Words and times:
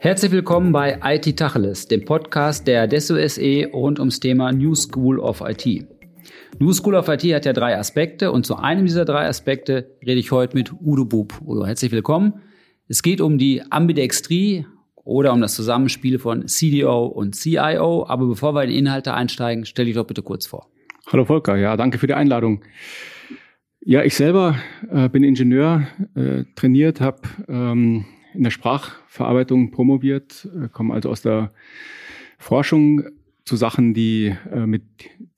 Herzlich 0.00 0.32
willkommen 0.32 0.72
bei 0.72 0.98
IT 1.04 1.36
Tacheles, 1.36 1.86
dem 1.86 2.04
Podcast 2.04 2.66
der 2.66 2.88
Desso 2.88 3.14
SE 3.28 3.68
rund 3.72 4.00
ums 4.00 4.18
Thema 4.18 4.50
New 4.50 4.74
School 4.74 5.20
of 5.20 5.42
IT. 5.42 5.86
New 6.58 6.72
School 6.72 6.96
of 6.96 7.06
IT 7.06 7.22
hat 7.32 7.44
ja 7.46 7.52
drei 7.52 7.78
Aspekte 7.78 8.32
und 8.32 8.46
zu 8.46 8.56
einem 8.56 8.86
dieser 8.86 9.04
drei 9.04 9.28
Aspekte 9.28 9.96
rede 10.04 10.18
ich 10.18 10.32
heute 10.32 10.56
mit 10.56 10.72
Udo 10.72 11.04
Bub. 11.04 11.40
Udo, 11.46 11.64
herzlich 11.64 11.92
willkommen. 11.92 12.42
Es 12.88 13.04
geht 13.04 13.20
um 13.20 13.38
die 13.38 13.62
Ambidextrie 13.70 14.66
oder 14.96 15.32
um 15.34 15.40
das 15.40 15.54
Zusammenspiel 15.54 16.18
von 16.18 16.48
CDO 16.48 17.06
und 17.06 17.36
CIO. 17.36 18.06
Aber 18.08 18.26
bevor 18.26 18.56
wir 18.56 18.64
in 18.64 18.70
Inhalte 18.70 19.14
einsteigen, 19.14 19.66
stell 19.66 19.84
dich 19.84 19.94
doch 19.94 20.06
bitte 20.06 20.22
kurz 20.22 20.48
vor. 20.48 20.66
Hallo 21.06 21.24
Volker, 21.24 21.56
ja, 21.56 21.76
danke 21.76 21.98
für 21.98 22.08
die 22.08 22.14
Einladung. 22.14 22.62
Ja, 23.90 24.04
ich 24.04 24.16
selber 24.16 24.58
äh, 24.90 25.08
bin 25.08 25.24
Ingenieur, 25.24 25.86
äh, 26.14 26.44
trainiert, 26.56 27.00
habe 27.00 27.22
ähm, 27.48 28.04
in 28.34 28.42
der 28.42 28.50
Sprachverarbeitung 28.50 29.70
promoviert, 29.70 30.46
äh, 30.54 30.68
komme 30.68 30.92
also 30.92 31.08
aus 31.08 31.22
der 31.22 31.52
Forschung 32.36 33.04
zu 33.46 33.56
Sachen, 33.56 33.94
die 33.94 34.34
äh, 34.52 34.66
mit 34.66 34.82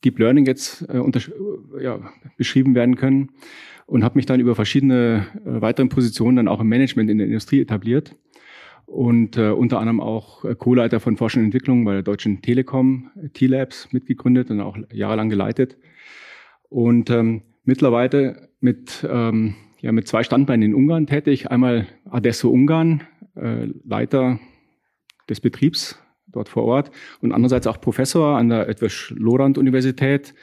Deep 0.02 0.18
Learning 0.18 0.46
jetzt 0.46 0.84
äh, 0.88 0.98
unter, 0.98 1.20
ja, 1.80 2.00
beschrieben 2.38 2.74
werden 2.74 2.96
können 2.96 3.30
und 3.86 4.02
habe 4.02 4.18
mich 4.18 4.27
dann 4.27 4.41
über 4.41 4.56
verschiedene 4.56 5.28
äh, 5.44 5.60
weitere 5.60 5.86
Positionen 5.86 6.34
dann 6.34 6.48
auch 6.48 6.60
im 6.60 6.66
Management 6.66 7.08
in 7.08 7.19
der 7.19 7.28
Industrie 7.28 7.60
etabliert 7.60 8.16
und 8.86 9.36
äh, 9.36 9.50
unter 9.50 9.78
anderem 9.78 10.00
auch 10.00 10.44
äh, 10.44 10.56
Co-Leiter 10.56 10.98
von 10.98 11.16
Forschung 11.16 11.42
und 11.42 11.46
Entwicklung 11.46 11.84
bei 11.84 11.92
der 11.92 12.02
Deutschen 12.02 12.42
Telekom, 12.42 13.12
T-Labs 13.32 13.92
mitgegründet 13.92 14.50
und 14.50 14.60
auch 14.60 14.77
jahrelang 14.92 15.28
geleitet. 15.28 15.77
Und 16.69 17.10
ähm, 17.10 17.42
mittlerweile 17.64 18.48
mit, 18.60 19.06
ähm, 19.09 19.55
ja, 19.80 19.92
mit 19.92 20.09
zwei 20.09 20.23
Standbeinen 20.23 20.70
in 20.70 20.74
Ungarn 20.74 21.06
tätig. 21.06 21.50
Einmal 21.50 21.86
Adesso 22.08 22.50
Ungarn, 22.50 23.03
äh, 23.36 23.69
Leiter 23.84 24.39
des 25.28 25.41
Betriebs 25.41 25.98
dort 26.27 26.48
vor 26.48 26.64
Ort 26.64 26.91
und 27.20 27.33
andererseits 27.33 27.66
auch 27.66 27.81
Professor 27.81 28.36
an 28.36 28.50
der 28.50 28.69
Edward 28.69 29.12
Lorand 29.16 29.58
Universität. 29.58 30.34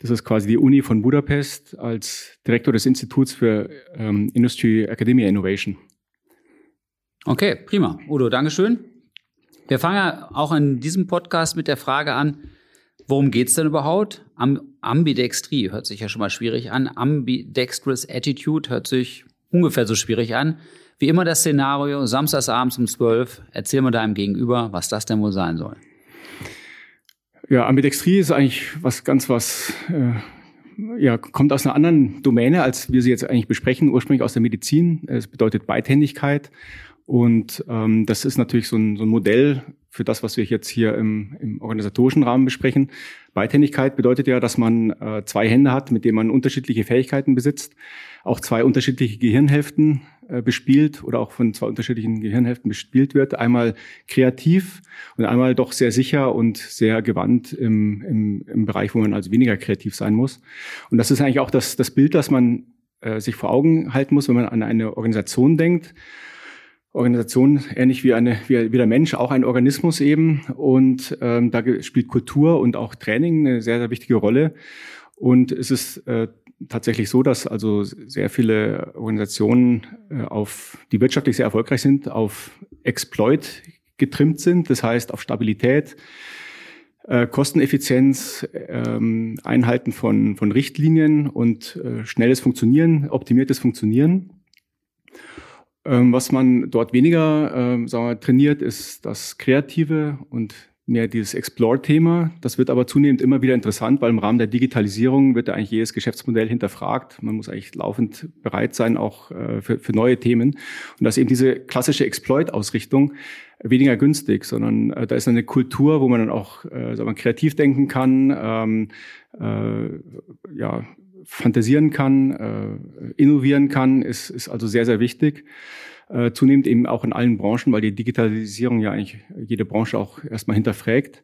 Das 0.00 0.10
ist 0.10 0.24
quasi 0.24 0.48
die 0.48 0.56
Uni 0.56 0.82
von 0.82 1.02
Budapest 1.02 1.78
als 1.78 2.38
Direktor 2.46 2.72
des 2.72 2.86
Instituts 2.86 3.32
für 3.32 3.68
ähm, 3.94 4.30
Industry 4.34 4.84
Academia 4.84 5.28
Innovation. 5.28 5.76
Okay, 7.26 7.54
prima. 7.54 7.98
Udo, 8.08 8.30
Dankeschön. 8.30 8.78
Wir 9.68 9.78
fangen 9.78 9.96
ja 9.96 10.30
auch 10.32 10.52
in 10.52 10.80
diesem 10.80 11.06
Podcast 11.06 11.54
mit 11.54 11.68
der 11.68 11.76
Frage 11.76 12.14
an, 12.14 12.38
worum 13.10 13.30
geht's 13.30 13.54
denn 13.54 13.66
überhaupt? 13.66 14.24
Am 14.36 14.60
Ambidextrie 14.80 15.70
hört 15.70 15.86
sich 15.86 16.00
ja 16.00 16.08
schon 16.08 16.20
mal 16.20 16.30
schwierig 16.30 16.72
an. 16.72 16.88
Ambidextrous 16.94 18.08
Attitude 18.08 18.70
hört 18.70 18.86
sich 18.86 19.24
ungefähr 19.50 19.86
so 19.86 19.94
schwierig 19.94 20.34
an. 20.34 20.58
Wie 20.98 21.08
immer 21.08 21.24
das 21.24 21.40
Szenario, 21.40 22.06
samstagsabends 22.06 22.78
um 22.78 22.86
12, 22.86 23.42
erzähl 23.52 23.82
mal 23.82 23.90
deinem 23.90 24.14
Gegenüber, 24.14 24.68
was 24.72 24.88
das 24.88 25.06
denn 25.06 25.20
wohl 25.20 25.32
sein 25.32 25.56
soll. 25.56 25.76
Ja, 27.48 27.66
Ambidextrie 27.66 28.18
ist 28.18 28.30
eigentlich 28.30 28.68
was 28.80 29.02
ganz 29.02 29.28
was, 29.28 29.72
äh, 29.88 30.12
ja, 30.98 31.18
kommt 31.18 31.52
aus 31.52 31.66
einer 31.66 31.74
anderen 31.74 32.22
Domäne, 32.22 32.62
als 32.62 32.92
wir 32.92 33.02
sie 33.02 33.10
jetzt 33.10 33.28
eigentlich 33.28 33.48
besprechen, 33.48 33.88
ursprünglich 33.88 34.22
aus 34.22 34.34
der 34.34 34.42
Medizin. 34.42 35.02
Es 35.08 35.26
bedeutet 35.26 35.66
Beidhändigkeit 35.66 36.50
und 37.06 37.64
ähm, 37.68 38.06
das 38.06 38.24
ist 38.24 38.38
natürlich 38.38 38.68
so 38.68 38.76
ein, 38.76 38.96
so 38.96 39.02
ein 39.02 39.08
Modell 39.08 39.64
für 39.90 40.04
das, 40.04 40.22
was 40.22 40.36
wir 40.36 40.44
jetzt 40.44 40.68
hier 40.68 40.94
im, 40.94 41.36
im 41.40 41.60
organisatorischen 41.60 42.22
Rahmen 42.22 42.44
besprechen. 42.44 42.90
Beidhändigkeit 43.34 43.96
bedeutet 43.96 44.28
ja, 44.28 44.38
dass 44.38 44.56
man 44.56 44.90
äh, 44.90 45.24
zwei 45.24 45.48
Hände 45.48 45.72
hat, 45.72 45.90
mit 45.90 46.04
denen 46.04 46.14
man 46.14 46.30
unterschiedliche 46.30 46.84
Fähigkeiten 46.84 47.34
besitzt, 47.34 47.74
auch 48.22 48.38
zwei 48.38 48.62
unterschiedliche 48.64 49.18
Gehirnhälften 49.18 50.02
äh, 50.28 50.42
bespielt 50.42 51.02
oder 51.02 51.18
auch 51.18 51.32
von 51.32 51.54
zwei 51.54 51.66
unterschiedlichen 51.66 52.20
Gehirnhälften 52.20 52.68
bespielt 52.68 53.14
wird. 53.14 53.34
Einmal 53.34 53.74
kreativ 54.06 54.80
und 55.16 55.24
einmal 55.24 55.56
doch 55.56 55.72
sehr 55.72 55.90
sicher 55.90 56.36
und 56.36 56.56
sehr 56.56 57.02
gewandt 57.02 57.52
im, 57.52 58.02
im, 58.02 58.44
im 58.46 58.66
Bereich, 58.66 58.94
wo 58.94 59.00
man 59.00 59.12
also 59.12 59.32
weniger 59.32 59.56
kreativ 59.56 59.96
sein 59.96 60.14
muss. 60.14 60.40
Und 60.90 60.98
das 60.98 61.10
ist 61.10 61.20
eigentlich 61.20 61.40
auch 61.40 61.50
das, 61.50 61.74
das 61.74 61.90
Bild, 61.90 62.14
das 62.14 62.30
man 62.30 62.64
äh, 63.00 63.18
sich 63.18 63.34
vor 63.34 63.50
Augen 63.50 63.92
halten 63.92 64.14
muss, 64.14 64.28
wenn 64.28 64.36
man 64.36 64.46
an 64.46 64.62
eine 64.62 64.96
Organisation 64.96 65.56
denkt 65.56 65.94
Organisation 66.92 67.62
ähnlich 67.76 68.02
wie, 68.02 68.14
eine, 68.14 68.38
wie, 68.48 68.72
wie 68.72 68.76
der 68.76 68.86
Mensch, 68.86 69.14
auch 69.14 69.30
ein 69.30 69.44
Organismus 69.44 70.00
eben. 70.00 70.42
Und 70.56 71.16
ähm, 71.20 71.50
da 71.50 71.62
spielt 71.82 72.08
Kultur 72.08 72.60
und 72.60 72.76
auch 72.76 72.94
Training 72.94 73.46
eine 73.46 73.62
sehr, 73.62 73.78
sehr 73.78 73.90
wichtige 73.90 74.16
Rolle. 74.16 74.54
Und 75.16 75.52
es 75.52 75.70
ist 75.70 75.98
äh, 76.08 76.28
tatsächlich 76.68 77.08
so, 77.08 77.22
dass 77.22 77.46
also 77.46 77.84
sehr 77.84 78.28
viele 78.30 78.92
Organisationen 78.94 79.86
äh, 80.10 80.22
auf, 80.22 80.78
die 80.92 81.00
wirtschaftlich 81.00 81.36
sehr 81.36 81.44
erfolgreich 81.44 81.82
sind, 81.82 82.10
auf 82.10 82.50
Exploit 82.82 83.62
getrimmt 83.96 84.40
sind. 84.40 84.68
Das 84.68 84.82
heißt 84.82 85.12
auf 85.12 85.22
Stabilität, 85.22 85.96
äh, 87.04 87.26
Kosteneffizienz, 87.26 88.48
ähm, 88.52 89.38
Einhalten 89.44 89.92
von, 89.92 90.36
von 90.36 90.52
Richtlinien 90.52 91.28
und 91.28 91.76
äh, 91.76 92.04
schnelles 92.04 92.40
Funktionieren, 92.40 93.08
optimiertes 93.10 93.58
Funktionieren. 93.58 94.32
Ähm, 95.84 96.12
was 96.12 96.30
man 96.30 96.70
dort 96.70 96.92
weniger 96.92 97.52
ähm, 97.54 97.88
sagen 97.88 98.06
wir, 98.06 98.20
trainiert, 98.20 98.60
ist 98.60 99.06
das 99.06 99.38
Kreative 99.38 100.18
und 100.28 100.54
mehr 100.90 101.06
dieses 101.06 101.34
Explore-Thema. 101.34 102.32
Das 102.40 102.58
wird 102.58 102.68
aber 102.68 102.86
zunehmend 102.86 103.22
immer 103.22 103.42
wieder 103.42 103.54
interessant, 103.54 104.00
weil 104.00 104.10
im 104.10 104.18
Rahmen 104.18 104.38
der 104.38 104.48
Digitalisierung 104.48 105.36
wird 105.36 105.48
ja 105.48 105.54
eigentlich 105.54 105.70
jedes 105.70 105.94
Geschäftsmodell 105.94 106.48
hinterfragt. 106.48 107.22
Man 107.22 107.36
muss 107.36 107.48
eigentlich 107.48 107.74
laufend 107.76 108.28
bereit 108.42 108.74
sein, 108.74 108.96
auch 108.96 109.30
äh, 109.30 109.62
für, 109.62 109.78
für 109.78 109.92
neue 109.92 110.18
Themen. 110.18 110.56
Und 110.98 111.04
dass 111.04 111.16
eben 111.16 111.28
diese 111.28 111.54
klassische 111.54 112.04
Exploit-Ausrichtung 112.04 113.14
weniger 113.62 113.96
günstig, 113.96 114.44
sondern 114.44 114.90
äh, 114.90 115.06
da 115.06 115.14
ist 115.14 115.28
eine 115.28 115.44
Kultur, 115.44 116.00
wo 116.00 116.08
man 116.08 116.20
dann 116.20 116.30
auch 116.30 116.64
äh, 116.64 116.96
sagen 116.96 117.08
wir, 117.08 117.14
kreativ 117.14 117.54
denken 117.54 117.86
kann, 117.86 118.36
ähm, 118.36 118.88
äh, 119.38 120.58
ja, 120.58 120.84
fantasieren 121.24 121.90
kann, 121.90 122.30
äh, 122.32 123.12
innovieren 123.16 123.68
kann, 123.68 124.02
ist, 124.02 124.30
ist 124.30 124.48
also 124.48 124.66
sehr, 124.66 124.86
sehr 124.86 125.00
wichtig. 125.00 125.44
Äh, 126.08 126.32
zunehmend 126.32 126.66
eben 126.66 126.86
auch 126.86 127.04
in 127.04 127.12
allen 127.12 127.38
Branchen, 127.38 127.72
weil 127.72 127.82
die 127.82 127.94
Digitalisierung 127.94 128.80
ja 128.80 128.90
eigentlich 128.90 129.18
jede 129.46 129.64
Branche 129.64 129.96
auch 129.96 130.24
erstmal 130.24 130.56
hinterfragt. 130.56 131.22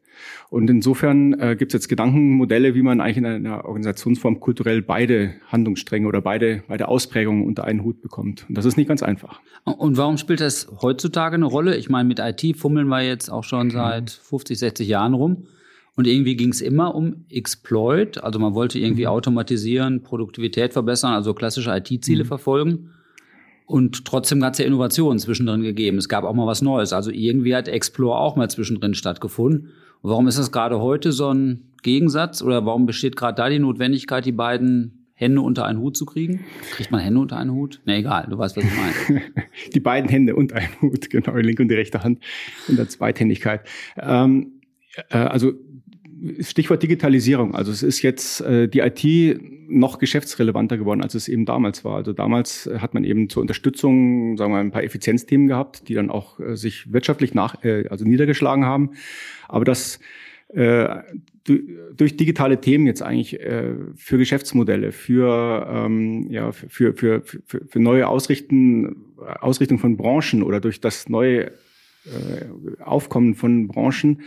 Und 0.49 0.71
insofern 0.71 1.33
äh, 1.41 1.57
gibt 1.57 1.71
es 1.71 1.81
jetzt 1.81 1.89
Gedankenmodelle, 1.89 2.77
wie 2.77 2.83
man 2.83 3.01
eigentlich 3.01 3.17
in 3.17 3.27
einer 3.27 3.65
Organisationsform 3.65 4.39
kulturell 4.39 4.83
beide 4.83 5.35
Handlungsstränge 5.49 6.07
oder 6.07 6.21
beide, 6.21 6.63
beide 6.69 6.87
Ausprägungen 6.87 7.45
unter 7.45 7.65
einen 7.65 7.83
Hut 7.83 8.01
bekommt. 8.01 8.47
Und 8.49 8.57
das 8.57 8.65
ist 8.65 8.77
nicht 8.77 8.87
ganz 8.87 9.03
einfach. 9.03 9.41
Und 9.65 9.97
warum 9.97 10.19
spielt 10.19 10.41
das 10.41 10.69
heutzutage 10.81 11.35
eine 11.35 11.47
Rolle? 11.47 11.77
Ich 11.77 11.89
meine, 11.89 12.07
mit 12.07 12.21
IT 12.21 12.57
fummeln 12.57 12.87
wir 12.87 13.03
jetzt 13.03 13.29
auch 13.29 13.45
schon 13.45 13.71
seit 13.71 14.11
50, 14.11 14.57
60 14.57 14.87
Jahren 14.87 15.15
rum. 15.15 15.49
Und 15.97 16.07
irgendwie 16.07 16.37
ging 16.37 16.51
es 16.51 16.61
immer 16.61 16.95
um 16.95 17.25
Exploit, 17.31 18.23
also 18.23 18.39
man 18.39 18.55
wollte 18.55 18.79
irgendwie 18.79 19.03
mhm. 19.03 19.09
automatisieren, 19.09 20.03
Produktivität 20.03 20.75
verbessern, 20.75 21.15
also 21.15 21.33
klassische 21.33 21.75
IT-Ziele 21.75 22.25
mhm. 22.25 22.29
verfolgen. 22.29 22.91
Und 23.65 24.05
trotzdem 24.05 24.45
hat 24.45 24.53
es 24.53 24.59
ja 24.61 24.67
Innovationen 24.67 25.19
zwischendrin 25.19 25.63
gegeben. 25.63 25.99
Es 25.99 26.09
gab 26.09 26.23
auch 26.25 26.35
mal 26.35 26.47
was 26.47 26.63
Neues. 26.63 26.93
Also 26.93 27.11
irgendwie 27.11 27.57
hat 27.57 27.67
Explore 27.67 28.17
auch 28.17 28.37
mal 28.37 28.49
zwischendrin 28.49 28.95
stattgefunden. 28.95 29.71
Und 30.03 30.11
warum 30.11 30.29
ist 30.29 30.39
das 30.39 30.53
gerade 30.53 30.81
heute 30.81 31.11
so 31.11 31.33
ein 31.33 31.73
Gegensatz? 31.83 32.43
Oder 32.43 32.65
warum 32.65 32.87
besteht 32.87 33.17
gerade 33.17 33.35
da 33.35 33.49
die 33.49 33.59
Notwendigkeit, 33.59 34.25
die 34.25 34.33
beiden 34.33 35.09
Hände 35.15 35.41
unter 35.41 35.65
einen 35.65 35.81
Hut 35.81 35.97
zu 35.97 36.07
kriegen? 36.07 36.45
Kriegt 36.73 36.93
man 36.93 37.01
Hände 37.01 37.19
unter 37.19 37.39
einen 37.39 37.51
Hut? 37.51 37.81
Nee, 37.87 37.99
egal, 37.99 38.29
du 38.31 38.39
weißt, 38.39 38.57
was 38.57 38.65
ich 38.65 38.71
meine. 39.09 39.23
die 39.75 39.81
beiden 39.81 40.09
Hände 40.09 40.37
unter 40.37 40.57
einen 40.57 40.81
Hut, 40.81 41.11
genau, 41.11 41.35
die 41.35 41.43
linke 41.43 41.63
und 41.63 41.69
die 41.69 41.75
rechte 41.75 42.05
Hand 42.05 42.21
in 42.69 42.77
der 42.77 42.89
Zweithändigkeit. 42.89 43.63
Ähm, 43.99 44.61
äh, 45.11 45.19
also 45.19 45.55
Stichwort 46.41 46.83
Digitalisierung. 46.83 47.55
Also 47.55 47.73
es 47.73 47.83
ist 47.83 48.03
jetzt 48.03 48.41
äh, 48.41 48.69
die 48.69 48.81
IT 48.81 49.41
noch 49.69 49.99
geschäftsrelevanter 49.99 50.79
geworden, 50.79 51.03
als 51.03 51.15
es 51.15 51.29
eben 51.29 51.45
damals 51.45 51.85
war. 51.85 51.97
Also 51.97 52.13
damals 52.13 52.67
äh, 52.67 52.79
hat 52.79 52.95
man 52.95 53.05
eben 53.05 53.29
zur 53.29 53.43
Unterstützung, 53.43 54.37
sagen 54.37 54.53
wir, 54.53 54.59
ein 54.59 54.71
paar 54.71 54.85
Effizienzthemen 54.85 55.49
gehabt, 55.49 55.89
die 55.89 55.95
dann 55.95 56.11
auch 56.11 56.41
äh, 56.41 56.57
sich 56.57 56.93
wirtschaftlich 56.93 57.35
nach, 57.35 57.63
äh, 57.65 57.87
also 57.89 58.05
niedergeschlagen 58.05 58.65
haben. 58.65 58.93
Aber 59.49 59.65
das 59.65 60.01
äh, 60.49 61.03
durch 61.45 62.17
digitale 62.17 62.61
Themen 62.61 62.87
jetzt 62.87 63.03
eigentlich 63.03 63.41
äh, 63.41 63.75
für 63.97 64.19
Geschäftsmodelle, 64.19 64.93
für 64.93 65.69
ähm, 65.71 66.27
ja 66.31 66.53
für, 66.53 66.95
für, 66.95 67.23
für, 67.23 67.41
für 67.45 67.81
neue 67.81 68.09
Ausrichten, 68.09 68.97
Ausrichtung 69.41 69.79
von 69.79 69.97
Branchen 69.97 70.43
oder 70.43 70.61
durch 70.61 70.81
das 70.81 71.09
neue 71.09 71.47
äh, 71.47 71.51
Aufkommen 72.81 73.35
von 73.35 73.69
Branchen 73.69 74.23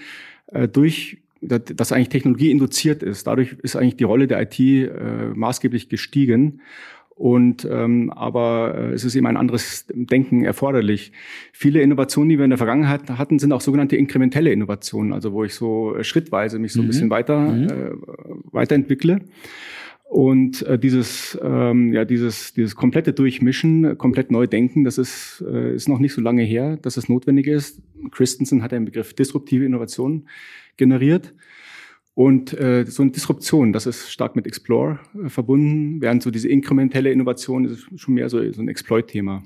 äh, 0.47 0.67
durch 0.67 1.17
das 1.41 1.91
eigentlich 1.91 2.09
Technologie 2.09 2.51
induziert 2.51 3.03
ist. 3.03 3.27
Dadurch 3.27 3.53
ist 3.63 3.75
eigentlich 3.75 3.97
die 3.97 4.03
Rolle 4.03 4.27
der 4.27 4.41
IT 4.41 4.59
äh, 4.59 4.89
maßgeblich 5.33 5.89
gestiegen. 5.89 6.61
Und 7.19 7.67
ähm, 7.69 8.11
aber 8.11 8.75
äh, 8.75 8.93
es 8.93 9.03
ist 9.03 9.13
eben 9.13 9.27
ein 9.27 9.35
anderes 9.35 9.85
Denken 9.89 10.45
erforderlich. 10.45 11.11
Viele 11.51 11.81
Innovationen, 11.81 12.29
die 12.29 12.37
wir 12.37 12.45
in 12.45 12.51
der 12.51 12.57
Vergangenheit 12.57 13.09
hatten, 13.09 13.39
sind 13.39 13.51
auch 13.51 13.59
sogenannte 13.59 13.97
inkrementelle 13.97 14.53
Innovationen, 14.53 15.11
also 15.11 15.33
wo 15.33 15.43
ich 15.43 15.53
so 15.53 15.97
äh, 15.97 16.05
schrittweise 16.05 16.59
mich 16.59 16.71
so 16.71 16.79
ein 16.79 16.85
mhm. 16.85 16.87
bisschen 16.87 17.09
weiter 17.09 17.39
mhm. 17.39 17.67
äh, 17.67 17.91
weiterentwickle. 18.53 19.19
Und 20.09 20.63
äh, 20.63 20.79
dieses, 20.79 21.37
ähm, 21.39 21.93
ja, 21.93 22.03
dieses, 22.03 22.51
dieses 22.55 22.75
komplette 22.75 23.13
Durchmischen, 23.13 23.95
komplett 23.99 24.31
neu 24.31 24.47
denken, 24.47 24.83
das 24.83 24.97
ist, 24.97 25.45
äh, 25.47 25.75
ist 25.75 25.87
noch 25.87 25.99
nicht 25.99 26.15
so 26.15 26.21
lange 26.21 26.41
her, 26.41 26.77
dass 26.77 26.97
es 26.97 27.09
notwendig 27.09 27.45
ist. 27.45 27.79
Christensen 28.09 28.63
hat 28.63 28.71
den 28.71 28.85
Begriff 28.85 29.13
disruptive 29.13 29.63
Innovation 29.65 30.27
generiert. 30.77 31.35
Und 32.15 32.59
äh, 32.59 32.85
so 32.87 33.03
eine 33.03 33.11
Disruption, 33.11 33.71
das 33.71 33.85
ist 33.85 34.11
stark 34.11 34.35
mit 34.35 34.47
Explore 34.47 34.99
äh, 35.23 35.29
verbunden, 35.29 36.01
während 36.01 36.23
so 36.23 36.31
diese 36.31 36.49
inkrementelle 36.49 37.11
Innovation 37.11 37.65
ist 37.65 37.85
schon 37.95 38.15
mehr 38.15 38.29
so, 38.29 38.51
so 38.51 38.63
ein 38.63 38.67
Exploit-Thema. 38.67 39.43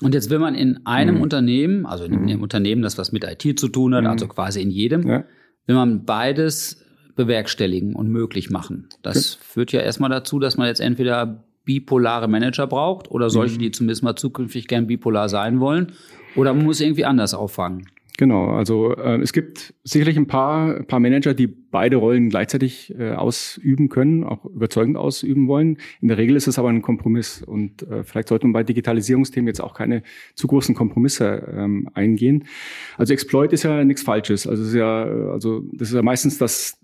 Und 0.00 0.14
jetzt 0.14 0.30
will 0.30 0.38
man 0.38 0.54
in 0.54 0.86
einem 0.86 1.16
mhm. 1.16 1.20
Unternehmen, 1.20 1.84
also 1.84 2.04
in 2.04 2.14
einem 2.14 2.36
mhm. 2.38 2.42
Unternehmen, 2.42 2.80
das 2.80 2.96
was 2.96 3.12
mit 3.12 3.22
IT 3.24 3.60
zu 3.60 3.68
tun 3.68 3.94
hat, 3.94 4.04
mhm. 4.04 4.08
also 4.08 4.28
quasi 4.28 4.62
in 4.62 4.70
jedem, 4.70 5.06
ja. 5.06 5.24
will 5.66 5.76
man 5.76 6.06
beides 6.06 6.85
bewerkstelligen 7.16 7.94
und 7.94 8.08
möglich 8.08 8.50
machen. 8.50 8.88
Das 9.02 9.34
okay. 9.36 9.44
führt 9.44 9.72
ja 9.72 9.80
erstmal 9.80 10.10
dazu, 10.10 10.38
dass 10.38 10.56
man 10.56 10.68
jetzt 10.68 10.80
entweder 10.80 11.44
bipolare 11.64 12.28
Manager 12.28 12.66
braucht 12.66 13.10
oder 13.10 13.28
solche, 13.28 13.56
mhm. 13.56 13.60
die 13.60 13.70
zumindest 13.72 14.02
mal 14.02 14.14
zukünftig 14.14 14.68
gern 14.68 14.86
bipolar 14.86 15.28
sein 15.28 15.58
wollen, 15.58 15.92
oder 16.36 16.54
man 16.54 16.64
muss 16.64 16.80
irgendwie 16.80 17.04
anders 17.04 17.34
auffangen. 17.34 17.88
Genau, 18.18 18.50
also 18.50 18.94
äh, 18.94 19.20
es 19.20 19.32
gibt 19.32 19.74
sicherlich 19.84 20.16
ein 20.16 20.26
paar, 20.26 20.82
paar 20.84 21.00
Manager, 21.00 21.34
die 21.34 21.48
beide 21.76 21.96
Rollen 21.96 22.30
gleichzeitig 22.30 22.94
äh, 22.98 23.10
ausüben 23.10 23.90
können, 23.90 24.24
auch 24.24 24.46
überzeugend 24.46 24.96
ausüben 24.96 25.46
wollen. 25.46 25.76
In 26.00 26.08
der 26.08 26.16
Regel 26.16 26.34
ist 26.34 26.46
es 26.46 26.58
aber 26.58 26.70
ein 26.70 26.80
Kompromiss 26.80 27.42
und 27.42 27.82
äh, 27.82 28.02
vielleicht 28.02 28.28
sollte 28.28 28.46
man 28.46 28.54
bei 28.54 28.62
Digitalisierungsthemen 28.62 29.46
jetzt 29.46 29.60
auch 29.60 29.74
keine 29.74 30.02
zu 30.36 30.46
großen 30.46 30.74
Kompromisse 30.74 31.52
ähm, 31.54 31.90
eingehen. 31.92 32.44
Also 32.96 33.12
Exploit 33.12 33.52
ist 33.52 33.62
ja 33.64 33.84
nichts 33.84 34.02
Falsches. 34.02 34.46
Also 34.46 34.62
ist 34.62 34.72
ja, 34.72 35.04
also 35.04 35.64
das 35.74 35.88
ist 35.88 35.94
ja 35.94 36.00
meistens 36.00 36.38
das. 36.38 36.80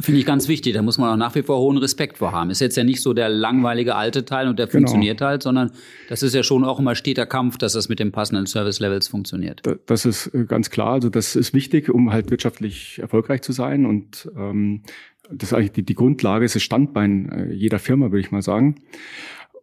Finde 0.00 0.20
ich 0.20 0.24
ganz 0.24 0.48
wichtig. 0.48 0.72
Da 0.72 0.80
muss 0.80 0.96
man 0.96 1.12
auch 1.12 1.18
nach 1.18 1.34
wie 1.34 1.42
vor 1.42 1.58
hohen 1.58 1.76
Respekt 1.76 2.16
vor 2.16 2.32
haben. 2.32 2.48
Ist 2.48 2.60
jetzt 2.60 2.78
ja 2.78 2.84
nicht 2.84 3.02
so 3.02 3.12
der 3.12 3.28
langweilige 3.28 3.94
alte 3.94 4.24
Teil 4.24 4.48
und 4.48 4.58
der 4.58 4.68
genau. 4.68 4.78
funktioniert 4.78 5.20
halt, 5.20 5.42
sondern 5.42 5.72
das 6.08 6.22
ist 6.22 6.34
ja 6.34 6.42
schon 6.42 6.64
auch 6.64 6.78
immer 6.78 6.94
steter 6.94 7.26
Kampf, 7.26 7.58
dass 7.58 7.74
das 7.74 7.90
mit 7.90 7.98
den 7.98 8.10
passenden 8.10 8.46
Service 8.46 8.80
Levels 8.80 9.06
funktioniert. 9.06 9.60
Das 9.84 10.06
ist 10.06 10.32
äh, 10.32 10.44
ganz 10.44 10.70
klar. 10.70 10.94
Also 10.94 11.10
das 11.10 11.36
ist 11.36 11.52
wichtig, 11.52 11.90
um 11.90 12.10
halt 12.10 12.30
wirtschaftlich 12.30 13.00
erfolgreich 13.00 13.42
zu 13.42 13.52
sein 13.52 13.84
und 13.84 13.97
und 13.98 14.30
ähm, 14.36 14.82
das 15.30 15.50
ist 15.50 15.54
eigentlich 15.54 15.72
die, 15.72 15.84
die 15.84 15.94
Grundlage, 15.94 16.44
ist 16.44 16.54
das 16.54 16.62
Standbein 16.62 17.30
äh, 17.30 17.52
jeder 17.52 17.78
Firma, 17.78 18.06
würde 18.06 18.20
ich 18.20 18.30
mal 18.30 18.42
sagen. 18.42 18.76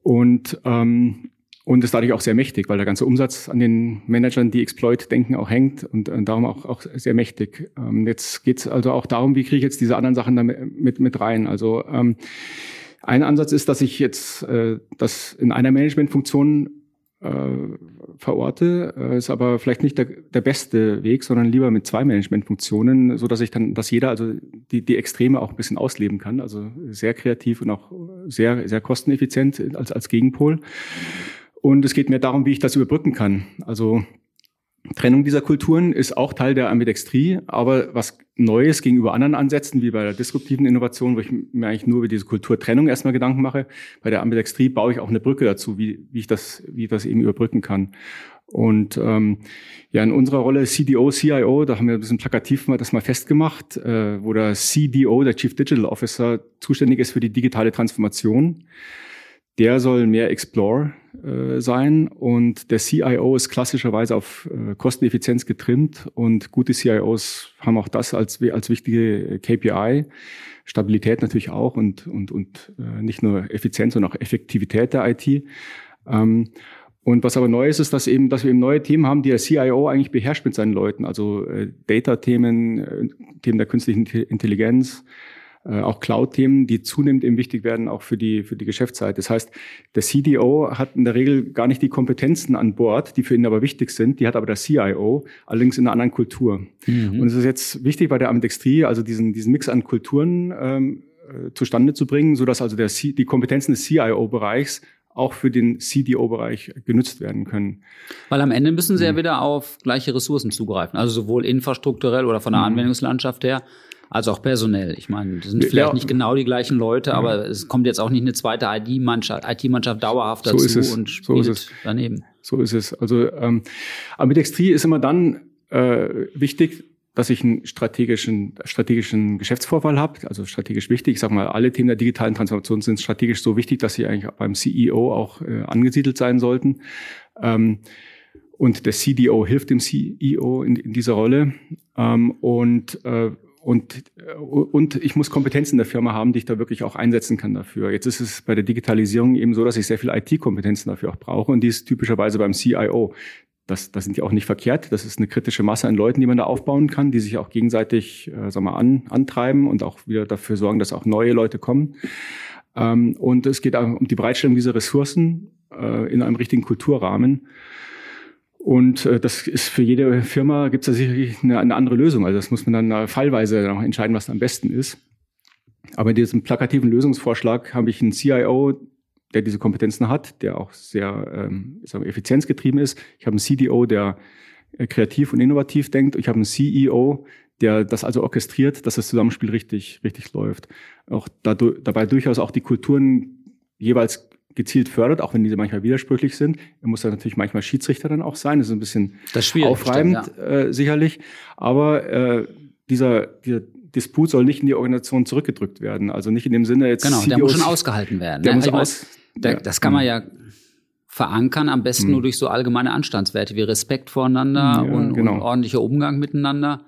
Und 0.03 0.61
ähm, 0.65 1.31
und 1.65 1.83
ist 1.83 1.95
dadurch 1.95 2.13
auch 2.13 2.21
sehr 2.21 2.35
mächtig, 2.35 2.69
weil 2.69 2.77
der 2.77 2.85
ganze 2.85 3.07
Umsatz 3.07 3.49
an 3.49 3.57
den 3.57 4.03
Managern, 4.05 4.51
die 4.51 4.61
Exploit 4.61 5.11
denken, 5.11 5.33
auch 5.33 5.49
hängt 5.49 5.83
und, 5.83 6.09
und 6.09 6.25
darum 6.25 6.45
auch, 6.45 6.63
auch 6.65 6.83
sehr 6.93 7.15
mächtig. 7.15 7.71
Ähm, 7.75 8.05
jetzt 8.05 8.43
geht 8.43 8.59
es 8.59 8.67
also 8.67 8.91
auch 8.91 9.07
darum, 9.07 9.33
wie 9.33 9.43
kriege 9.43 9.57
ich 9.57 9.63
jetzt 9.63 9.81
diese 9.81 9.97
anderen 9.97 10.13
Sachen 10.13 10.35
damit 10.35 10.79
mit, 10.79 10.99
mit 10.99 11.19
rein. 11.19 11.47
Also 11.47 11.83
ähm, 11.87 12.17
ein 13.01 13.23
Ansatz 13.23 13.51
ist, 13.51 13.67
dass 13.67 13.81
ich 13.81 13.97
jetzt 13.97 14.43
äh, 14.43 14.77
das 14.99 15.33
in 15.33 15.51
einer 15.51 15.71
Managementfunktion 15.71 16.67
äh, 16.67 16.69
verorte, 18.17 18.93
äh, 18.97 19.17
ist 19.17 19.29
aber 19.29 19.59
vielleicht 19.59 19.83
nicht 19.83 19.97
der, 19.97 20.05
der 20.05 20.41
beste 20.41 21.03
Weg, 21.03 21.23
sondern 21.23 21.47
lieber 21.47 21.71
mit 21.71 21.85
zwei 21.85 22.05
Managementfunktionen, 22.05 23.17
so 23.17 23.27
dass 23.27 23.41
ich 23.41 23.51
dann, 23.51 23.73
dass 23.73 23.91
jeder 23.91 24.09
also 24.09 24.33
die, 24.71 24.83
die 24.83 24.97
Extreme 24.97 25.41
auch 25.41 25.49
ein 25.49 25.55
bisschen 25.55 25.77
ausleben 25.77 26.17
kann, 26.17 26.39
also 26.39 26.71
sehr 26.87 27.13
kreativ 27.13 27.61
und 27.61 27.69
auch 27.69 27.91
sehr, 28.27 28.67
sehr 28.67 28.81
kosteneffizient 28.81 29.75
als, 29.75 29.91
als 29.91 30.09
Gegenpol. 30.09 30.59
Und 31.61 31.83
es 31.83 31.93
geht 31.93 32.09
mir 32.09 32.19
darum, 32.19 32.45
wie 32.45 32.51
ich 32.51 32.59
das 32.59 32.75
überbrücken 32.75 33.13
kann. 33.13 33.45
Also 33.65 34.03
Trennung 34.95 35.23
dieser 35.23 35.41
Kulturen 35.41 35.93
ist 35.93 36.15
auch 36.15 36.33
Teil 36.33 36.53
der 36.53 36.69
Ambidextrie, 36.69 37.39
aber 37.47 37.93
was 37.93 38.17
Neues 38.37 38.81
gegenüber 38.81 39.13
anderen 39.13 39.33
Ansätzen, 39.33 39.81
wie 39.81 39.91
bei 39.91 40.03
der 40.03 40.13
disruptiven 40.13 40.65
Innovation, 40.65 41.15
wo 41.15 41.21
ich 41.21 41.31
mir 41.31 41.67
eigentlich 41.67 41.87
nur 41.87 41.99
über 41.99 42.07
diese 42.07 42.25
Kulturtrennung 42.25 42.87
erstmal 42.87 43.13
Gedanken 43.13 43.41
mache. 43.41 43.65
Bei 44.03 44.09
der 44.09 44.21
Ambidextrie 44.21 44.69
baue 44.69 44.91
ich 44.91 44.99
auch 44.99 45.09
eine 45.09 45.21
Brücke 45.21 45.45
dazu, 45.45 45.77
wie, 45.77 46.05
wie 46.11 46.19
ich 46.19 46.27
das, 46.27 46.63
wie 46.67 46.83
ich 46.83 46.89
das 46.89 47.05
eben 47.05 47.21
überbrücken 47.21 47.61
kann. 47.61 47.91
Und 48.47 48.97
ähm, 48.97 49.39
ja, 49.91 50.03
in 50.03 50.11
unserer 50.11 50.39
Rolle 50.39 50.65
CDO, 50.65 51.09
CIO, 51.09 51.65
da 51.65 51.77
haben 51.77 51.87
wir 51.87 51.95
ein 51.95 51.99
bisschen 51.99 52.17
plakativ 52.17 52.67
mal 52.67 52.77
das 52.77 52.91
mal 52.91 53.01
festgemacht, 53.01 53.77
äh, 53.77 54.21
wo 54.23 54.33
der 54.33 54.53
CDO, 54.53 55.23
der 55.23 55.35
Chief 55.35 55.55
Digital 55.55 55.85
Officer, 55.85 56.41
zuständig 56.59 56.99
ist 56.99 57.11
für 57.11 57.19
die 57.19 57.31
digitale 57.31 57.71
Transformation. 57.71 58.65
Der 59.57 59.79
soll 59.79 60.05
mehr 60.05 60.29
Explore 60.29 60.93
äh, 61.23 61.61
sein 61.61 62.09
und 62.09 62.71
der 62.71 62.79
CIO 62.79 63.35
ist 63.35 63.49
klassischerweise 63.49 64.15
auf 64.15 64.49
äh, 64.51 64.75
Kosteneffizienz 64.75 65.45
getrimmt 65.45 66.09
und 66.13 66.51
gute 66.51 66.73
CIOs 66.73 67.53
haben 67.59 67.77
auch 67.77 67.87
das 67.87 68.13
als, 68.13 68.41
als 68.41 68.69
wichtige 68.69 69.39
KPI. 69.39 70.05
Stabilität 70.65 71.21
natürlich 71.21 71.51
auch 71.51 71.77
und, 71.77 72.05
und, 72.07 72.31
und 72.31 72.73
äh, 72.79 73.01
nicht 73.01 73.23
nur 73.23 73.49
Effizienz, 73.51 73.93
sondern 73.93 74.11
auch 74.11 74.19
Effektivität 74.19 74.93
der 74.93 75.07
IT. 75.07 75.43
Ähm, 76.07 76.49
und 77.03 77.23
was 77.23 77.37
aber 77.37 77.47
neu 77.47 77.67
ist, 77.67 77.79
ist, 77.79 77.93
dass 77.93 78.07
eben, 78.07 78.29
dass 78.29 78.43
wir 78.43 78.49
eben 78.49 78.59
neue 78.59 78.81
Themen 78.81 79.05
haben, 79.05 79.21
die 79.21 79.29
der 79.29 79.37
CIO 79.37 79.87
eigentlich 79.87 80.11
beherrscht 80.11 80.43
mit 80.43 80.55
seinen 80.55 80.73
Leuten. 80.73 81.05
Also 81.05 81.47
äh, 81.47 81.71
Data-Themen, 81.85 82.79
äh, 82.79 83.07
Themen 83.43 83.59
der 83.59 83.67
künstlichen 83.67 84.05
Intelligenz, 84.05 85.05
äh, 85.05 85.34
auch 85.65 85.99
Cloud-Themen, 85.99 86.67
die 86.67 86.81
zunehmend 86.83 87.23
eben 87.23 87.37
wichtig 87.37 87.63
werden, 87.63 87.87
auch 87.87 88.03
für 88.03 88.17
die, 88.17 88.43
für 88.43 88.55
die 88.55 88.65
Geschäftszeit. 88.65 89.17
Das 89.17 89.29
heißt, 89.29 89.49
der 89.95 90.03
CDO 90.03 90.69
hat 90.71 90.95
in 90.95 91.05
der 91.05 91.15
Regel 91.15 91.51
gar 91.51 91.67
nicht 91.67 91.81
die 91.81 91.89
Kompetenzen 91.89 92.55
an 92.55 92.75
Bord, 92.75 93.17
die 93.17 93.23
für 93.23 93.33
ihn 93.33 93.45
aber 93.45 93.61
wichtig 93.61 93.89
sind. 93.89 94.19
Die 94.19 94.27
hat 94.27 94.35
aber 94.35 94.45
der 94.45 94.57
CIO, 94.57 95.25
allerdings 95.47 95.77
in 95.77 95.85
einer 95.85 95.93
anderen 95.93 96.11
Kultur. 96.11 96.61
Mhm. 96.85 97.19
Und 97.19 97.27
es 97.27 97.33
ist 97.33 97.45
jetzt 97.45 97.83
wichtig 97.83 98.09
bei 98.09 98.19
der 98.19 98.29
Ambidextrie, 98.29 98.85
also 98.85 99.01
diesen, 99.01 99.33
diesen 99.33 99.51
Mix 99.51 99.67
an 99.67 99.83
Kulturen 99.83 100.53
ähm, 100.59 101.03
äh, 101.27 101.51
zustande 101.55 101.93
zu 101.93 102.05
bringen, 102.05 102.35
so 102.35 102.45
dass 102.45 102.61
also 102.61 102.75
der 102.75 102.87
C 102.87 103.13
die 103.13 103.25
Kompetenzen 103.25 103.71
des 103.71 103.85
CIO-Bereichs 103.85 104.81
auch 105.15 105.33
für 105.33 105.49
den 105.49 105.79
CDO-Bereich 105.79 106.73
genutzt 106.85 107.21
werden 107.21 107.45
können. 107.45 107.81
Weil 108.29 108.41
am 108.41 108.51
Ende 108.51 108.71
müssen 108.71 108.97
Sie 108.97 109.05
ja 109.05 109.13
mhm. 109.13 109.17
wieder 109.17 109.41
auf 109.41 109.77
gleiche 109.81 110.13
Ressourcen 110.13 110.51
zugreifen, 110.51 110.99
also 110.99 111.21
sowohl 111.21 111.45
infrastrukturell 111.45 112.25
oder 112.25 112.41
von 112.41 112.53
der 112.53 112.59
mhm. 112.59 112.67
Anwendungslandschaft 112.67 113.43
her, 113.43 113.63
als 114.15 114.29
auch 114.29 114.41
personell. 114.41 114.95
Ich 114.97 115.09
meine, 115.09 115.39
das 115.41 115.51
sind 115.51 115.65
vielleicht 115.65 115.89
ja. 115.89 115.93
nicht 115.93 116.07
genau 116.07 116.35
die 116.35 116.45
gleichen 116.45 116.77
Leute, 116.77 117.09
ja. 117.09 117.17
aber 117.17 117.49
es 117.49 117.67
kommt 117.67 117.85
jetzt 117.85 117.99
auch 117.99 118.09
nicht 118.09 118.21
eine 118.21 118.31
zweite 118.31 118.65
IT-Mannschaft 118.65 119.43
IT 119.45 120.01
dauerhaft 120.01 120.45
dazu 120.45 120.57
so 120.69 120.93
und 120.93 121.09
spielt 121.09 121.43
so 121.43 121.53
daneben. 121.83 122.23
So 122.41 122.61
ist 122.61 122.71
es. 122.71 122.93
Also 122.93 123.29
ähm, 123.33 123.63
Ambidextrie 124.17 124.71
ist 124.71 124.85
immer 124.85 124.99
dann 124.99 125.41
äh, 125.69 126.27
wichtig, 126.33 126.85
dass 127.13 127.29
ich 127.29 127.43
einen 127.43 127.65
strategischen, 127.65 128.55
strategischen 128.63 129.37
Geschäftsvorfall 129.37 129.99
habe, 129.99 130.25
also 130.29 130.45
strategisch 130.45 130.89
wichtig. 130.89 131.15
Ich 131.15 131.19
sage 131.19 131.33
mal, 131.33 131.47
alle 131.47 131.73
Themen 131.73 131.87
der 131.87 131.97
digitalen 131.97 132.35
Transformation 132.35 132.79
sind 132.79 133.01
strategisch 133.01 133.43
so 133.43 133.57
wichtig, 133.57 133.79
dass 133.79 133.95
sie 133.95 134.05
eigentlich 134.05 134.31
beim 134.37 134.55
CEO 134.55 135.13
auch 135.13 135.41
äh, 135.41 135.63
angesiedelt 135.63 136.17
sein 136.17 136.39
sollten. 136.39 136.79
Ähm, 137.41 137.79
und 138.57 138.85
der 138.85 138.93
CDO 138.93 139.45
hilft 139.45 139.71
dem 139.71 139.81
CEO 139.81 140.63
in, 140.63 140.77
in 140.77 140.93
dieser 140.93 141.13
Rolle. 141.13 141.53
Ähm, 141.97 142.31
und 142.31 143.03
äh, 143.03 143.31
und, 143.65 144.03
äh, 144.17 144.35
und 144.35 144.95
ich 145.03 145.15
muss 145.15 145.31
Kompetenzen 145.31 145.77
der 145.77 145.87
Firma 145.87 146.13
haben, 146.13 146.33
die 146.33 146.39
ich 146.39 146.45
da 146.45 146.59
wirklich 146.59 146.83
auch 146.83 146.95
einsetzen 146.95 147.35
kann 147.35 147.55
dafür. 147.55 147.89
Jetzt 147.89 148.05
ist 148.05 148.19
es 148.19 148.43
bei 148.43 148.53
der 148.53 148.63
Digitalisierung 148.63 149.33
eben 149.33 149.55
so, 149.55 149.65
dass 149.65 149.75
ich 149.75 149.87
sehr 149.87 149.97
viel 149.97 150.11
IT-Kompetenzen 150.11 150.91
dafür 150.91 151.09
auch 151.09 151.15
brauche. 151.15 151.51
Und 151.51 151.61
die 151.61 151.67
ist 151.67 151.85
typischerweise 151.85 152.37
beim 152.37 152.53
CIO. 152.53 153.15
Das, 153.65 153.91
das 153.91 154.03
sind 154.03 154.17
die 154.17 154.21
auch 154.21 154.31
nicht 154.31 154.45
verkehrt. 154.45 154.91
Das 154.91 155.03
ist 155.03 155.17
eine 155.17 155.25
kritische 155.25 155.63
Masse 155.63 155.87
an 155.87 155.95
Leuten, 155.95 156.21
die 156.21 156.27
man 156.27 156.37
da 156.37 156.43
aufbauen 156.43 156.91
kann, 156.91 157.09
die 157.09 157.19
sich 157.19 157.39
auch 157.39 157.49
gegenseitig 157.49 158.31
äh, 158.31 158.51
sag 158.51 158.61
mal, 158.61 158.75
an, 158.75 159.07
antreiben 159.09 159.67
und 159.67 159.81
auch 159.81 159.97
wieder 160.05 160.27
dafür 160.27 160.57
sorgen, 160.57 160.77
dass 160.77 160.93
auch 160.93 161.05
neue 161.05 161.33
Leute 161.33 161.57
kommen. 161.57 161.95
Ähm, 162.75 163.15
und 163.17 163.47
es 163.47 163.63
geht 163.63 163.75
auch 163.75 163.99
um 163.99 164.07
die 164.07 164.15
Bereitstellung 164.15 164.53
dieser 164.53 164.75
Ressourcen 164.75 165.49
äh, 165.71 166.13
in 166.13 166.21
einem 166.21 166.35
richtigen 166.35 166.61
Kulturrahmen. 166.61 167.47
Und 168.65 169.05
äh, 169.05 169.19
das 169.19 169.47
ist 169.47 169.69
für 169.69 169.83
jede 169.83 170.23
Firma 170.23 170.69
gibt 170.69 170.81
es 170.81 170.85
da 170.87 170.93
sicherlich 170.93 171.43
eine, 171.43 171.59
eine, 171.59 171.75
andere 171.75 171.95
Lösung. 171.95 172.25
Also 172.25 172.39
das 172.39 172.49
muss 172.49 172.65
man 172.65 172.73
dann 172.73 173.03
äh, 173.03 173.07
fallweise 173.07 173.61
noch 173.61 173.83
entscheiden, 173.83 174.15
was 174.15 174.27
am 174.27 174.39
besten 174.39 174.71
ist. 174.71 174.97
Aber 175.97 176.09
in 176.09 176.15
diesem 176.15 176.41
plakativen 176.41 176.89
Lösungsvorschlag 176.89 177.75
habe 177.75 177.91
ich 177.91 178.01
einen 178.01 178.11
CIO, 178.11 178.81
der 179.35 179.43
diese 179.43 179.59
Kompetenzen 179.59 180.09
hat, 180.09 180.41
der 180.41 180.59
auch 180.59 180.73
sehr 180.73 181.47
ähm, 181.51 181.83
effizienzgetrieben 181.83 182.79
ist. 182.79 182.99
Ich 183.19 183.27
habe 183.27 183.33
einen 183.33 183.39
CDO, 183.39 183.85
der 183.85 184.17
äh, 184.79 184.87
kreativ 184.87 185.31
und 185.31 185.41
innovativ 185.41 185.91
denkt. 185.91 186.15
Ich 186.15 186.27
habe 186.27 186.37
einen 186.37 186.45
CEO, 186.45 187.27
der 187.61 187.83
das 187.83 188.03
also 188.03 188.23
orchestriert, 188.23 188.87
dass 188.87 188.95
das 188.95 189.09
Zusammenspiel 189.09 189.51
richtig, 189.51 190.01
richtig 190.03 190.33
läuft. 190.33 190.69
Auch 191.05 191.27
dadurch, 191.43 191.83
dabei 191.83 192.07
durchaus 192.07 192.39
auch 192.39 192.49
die 192.49 192.61
Kulturen 192.61 193.59
jeweils 193.77 194.27
gezielt 194.55 194.89
fördert, 194.89 195.21
auch 195.21 195.33
wenn 195.33 195.43
diese 195.43 195.57
manchmal 195.57 195.83
widersprüchlich 195.83 196.37
sind. 196.37 196.57
Er 196.81 196.87
muss 196.87 197.01
dann 197.01 197.11
natürlich 197.11 197.37
manchmal 197.37 197.61
Schiedsrichter 197.61 198.09
dann 198.09 198.21
auch 198.21 198.35
sein. 198.35 198.59
Das 198.59 198.69
ist 198.69 198.73
ein 198.73 198.79
bisschen 198.79 199.13
aufreibend, 199.63 200.31
ja. 200.37 200.43
äh, 200.43 200.73
sicherlich. 200.73 201.19
Aber 201.57 202.09
äh, 202.09 202.47
dieser, 202.89 203.27
dieser 203.27 203.61
Disput 203.95 204.29
soll 204.29 204.45
nicht 204.45 204.61
in 204.61 204.67
die 204.67 204.73
Organisation 204.73 205.25
zurückgedrückt 205.25 205.81
werden. 205.81 206.09
Also 206.09 206.31
nicht 206.31 206.45
in 206.45 206.53
dem 206.53 206.65
Sinne 206.65 206.87
jetzt. 206.87 207.03
Genau, 207.03 207.17
CEOs, 207.17 207.29
der 207.29 207.37
muss 207.39 207.53
schon 207.53 207.61
ausgehalten 207.61 208.19
werden. 208.19 208.43
Der 208.43 208.53
ne? 208.53 208.59
muss 208.59 208.69
aus, 208.69 209.05
der, 209.35 209.53
ja. 209.53 209.59
Das 209.59 209.81
kann 209.81 209.93
man 209.93 210.05
ja 210.05 210.23
verankern, 211.07 211.69
am 211.69 211.83
besten 211.83 212.07
mhm. 212.07 212.11
nur 212.13 212.21
durch 212.23 212.37
so 212.37 212.47
allgemeine 212.47 212.91
Anstandswerte 212.91 213.55
wie 213.55 213.61
Respekt 213.61 214.09
voreinander 214.09 214.83
ja, 214.85 214.93
und, 214.93 215.13
genau. 215.13 215.35
und 215.35 215.41
ordentlicher 215.41 215.81
Umgang 215.81 216.19
miteinander. 216.19 216.85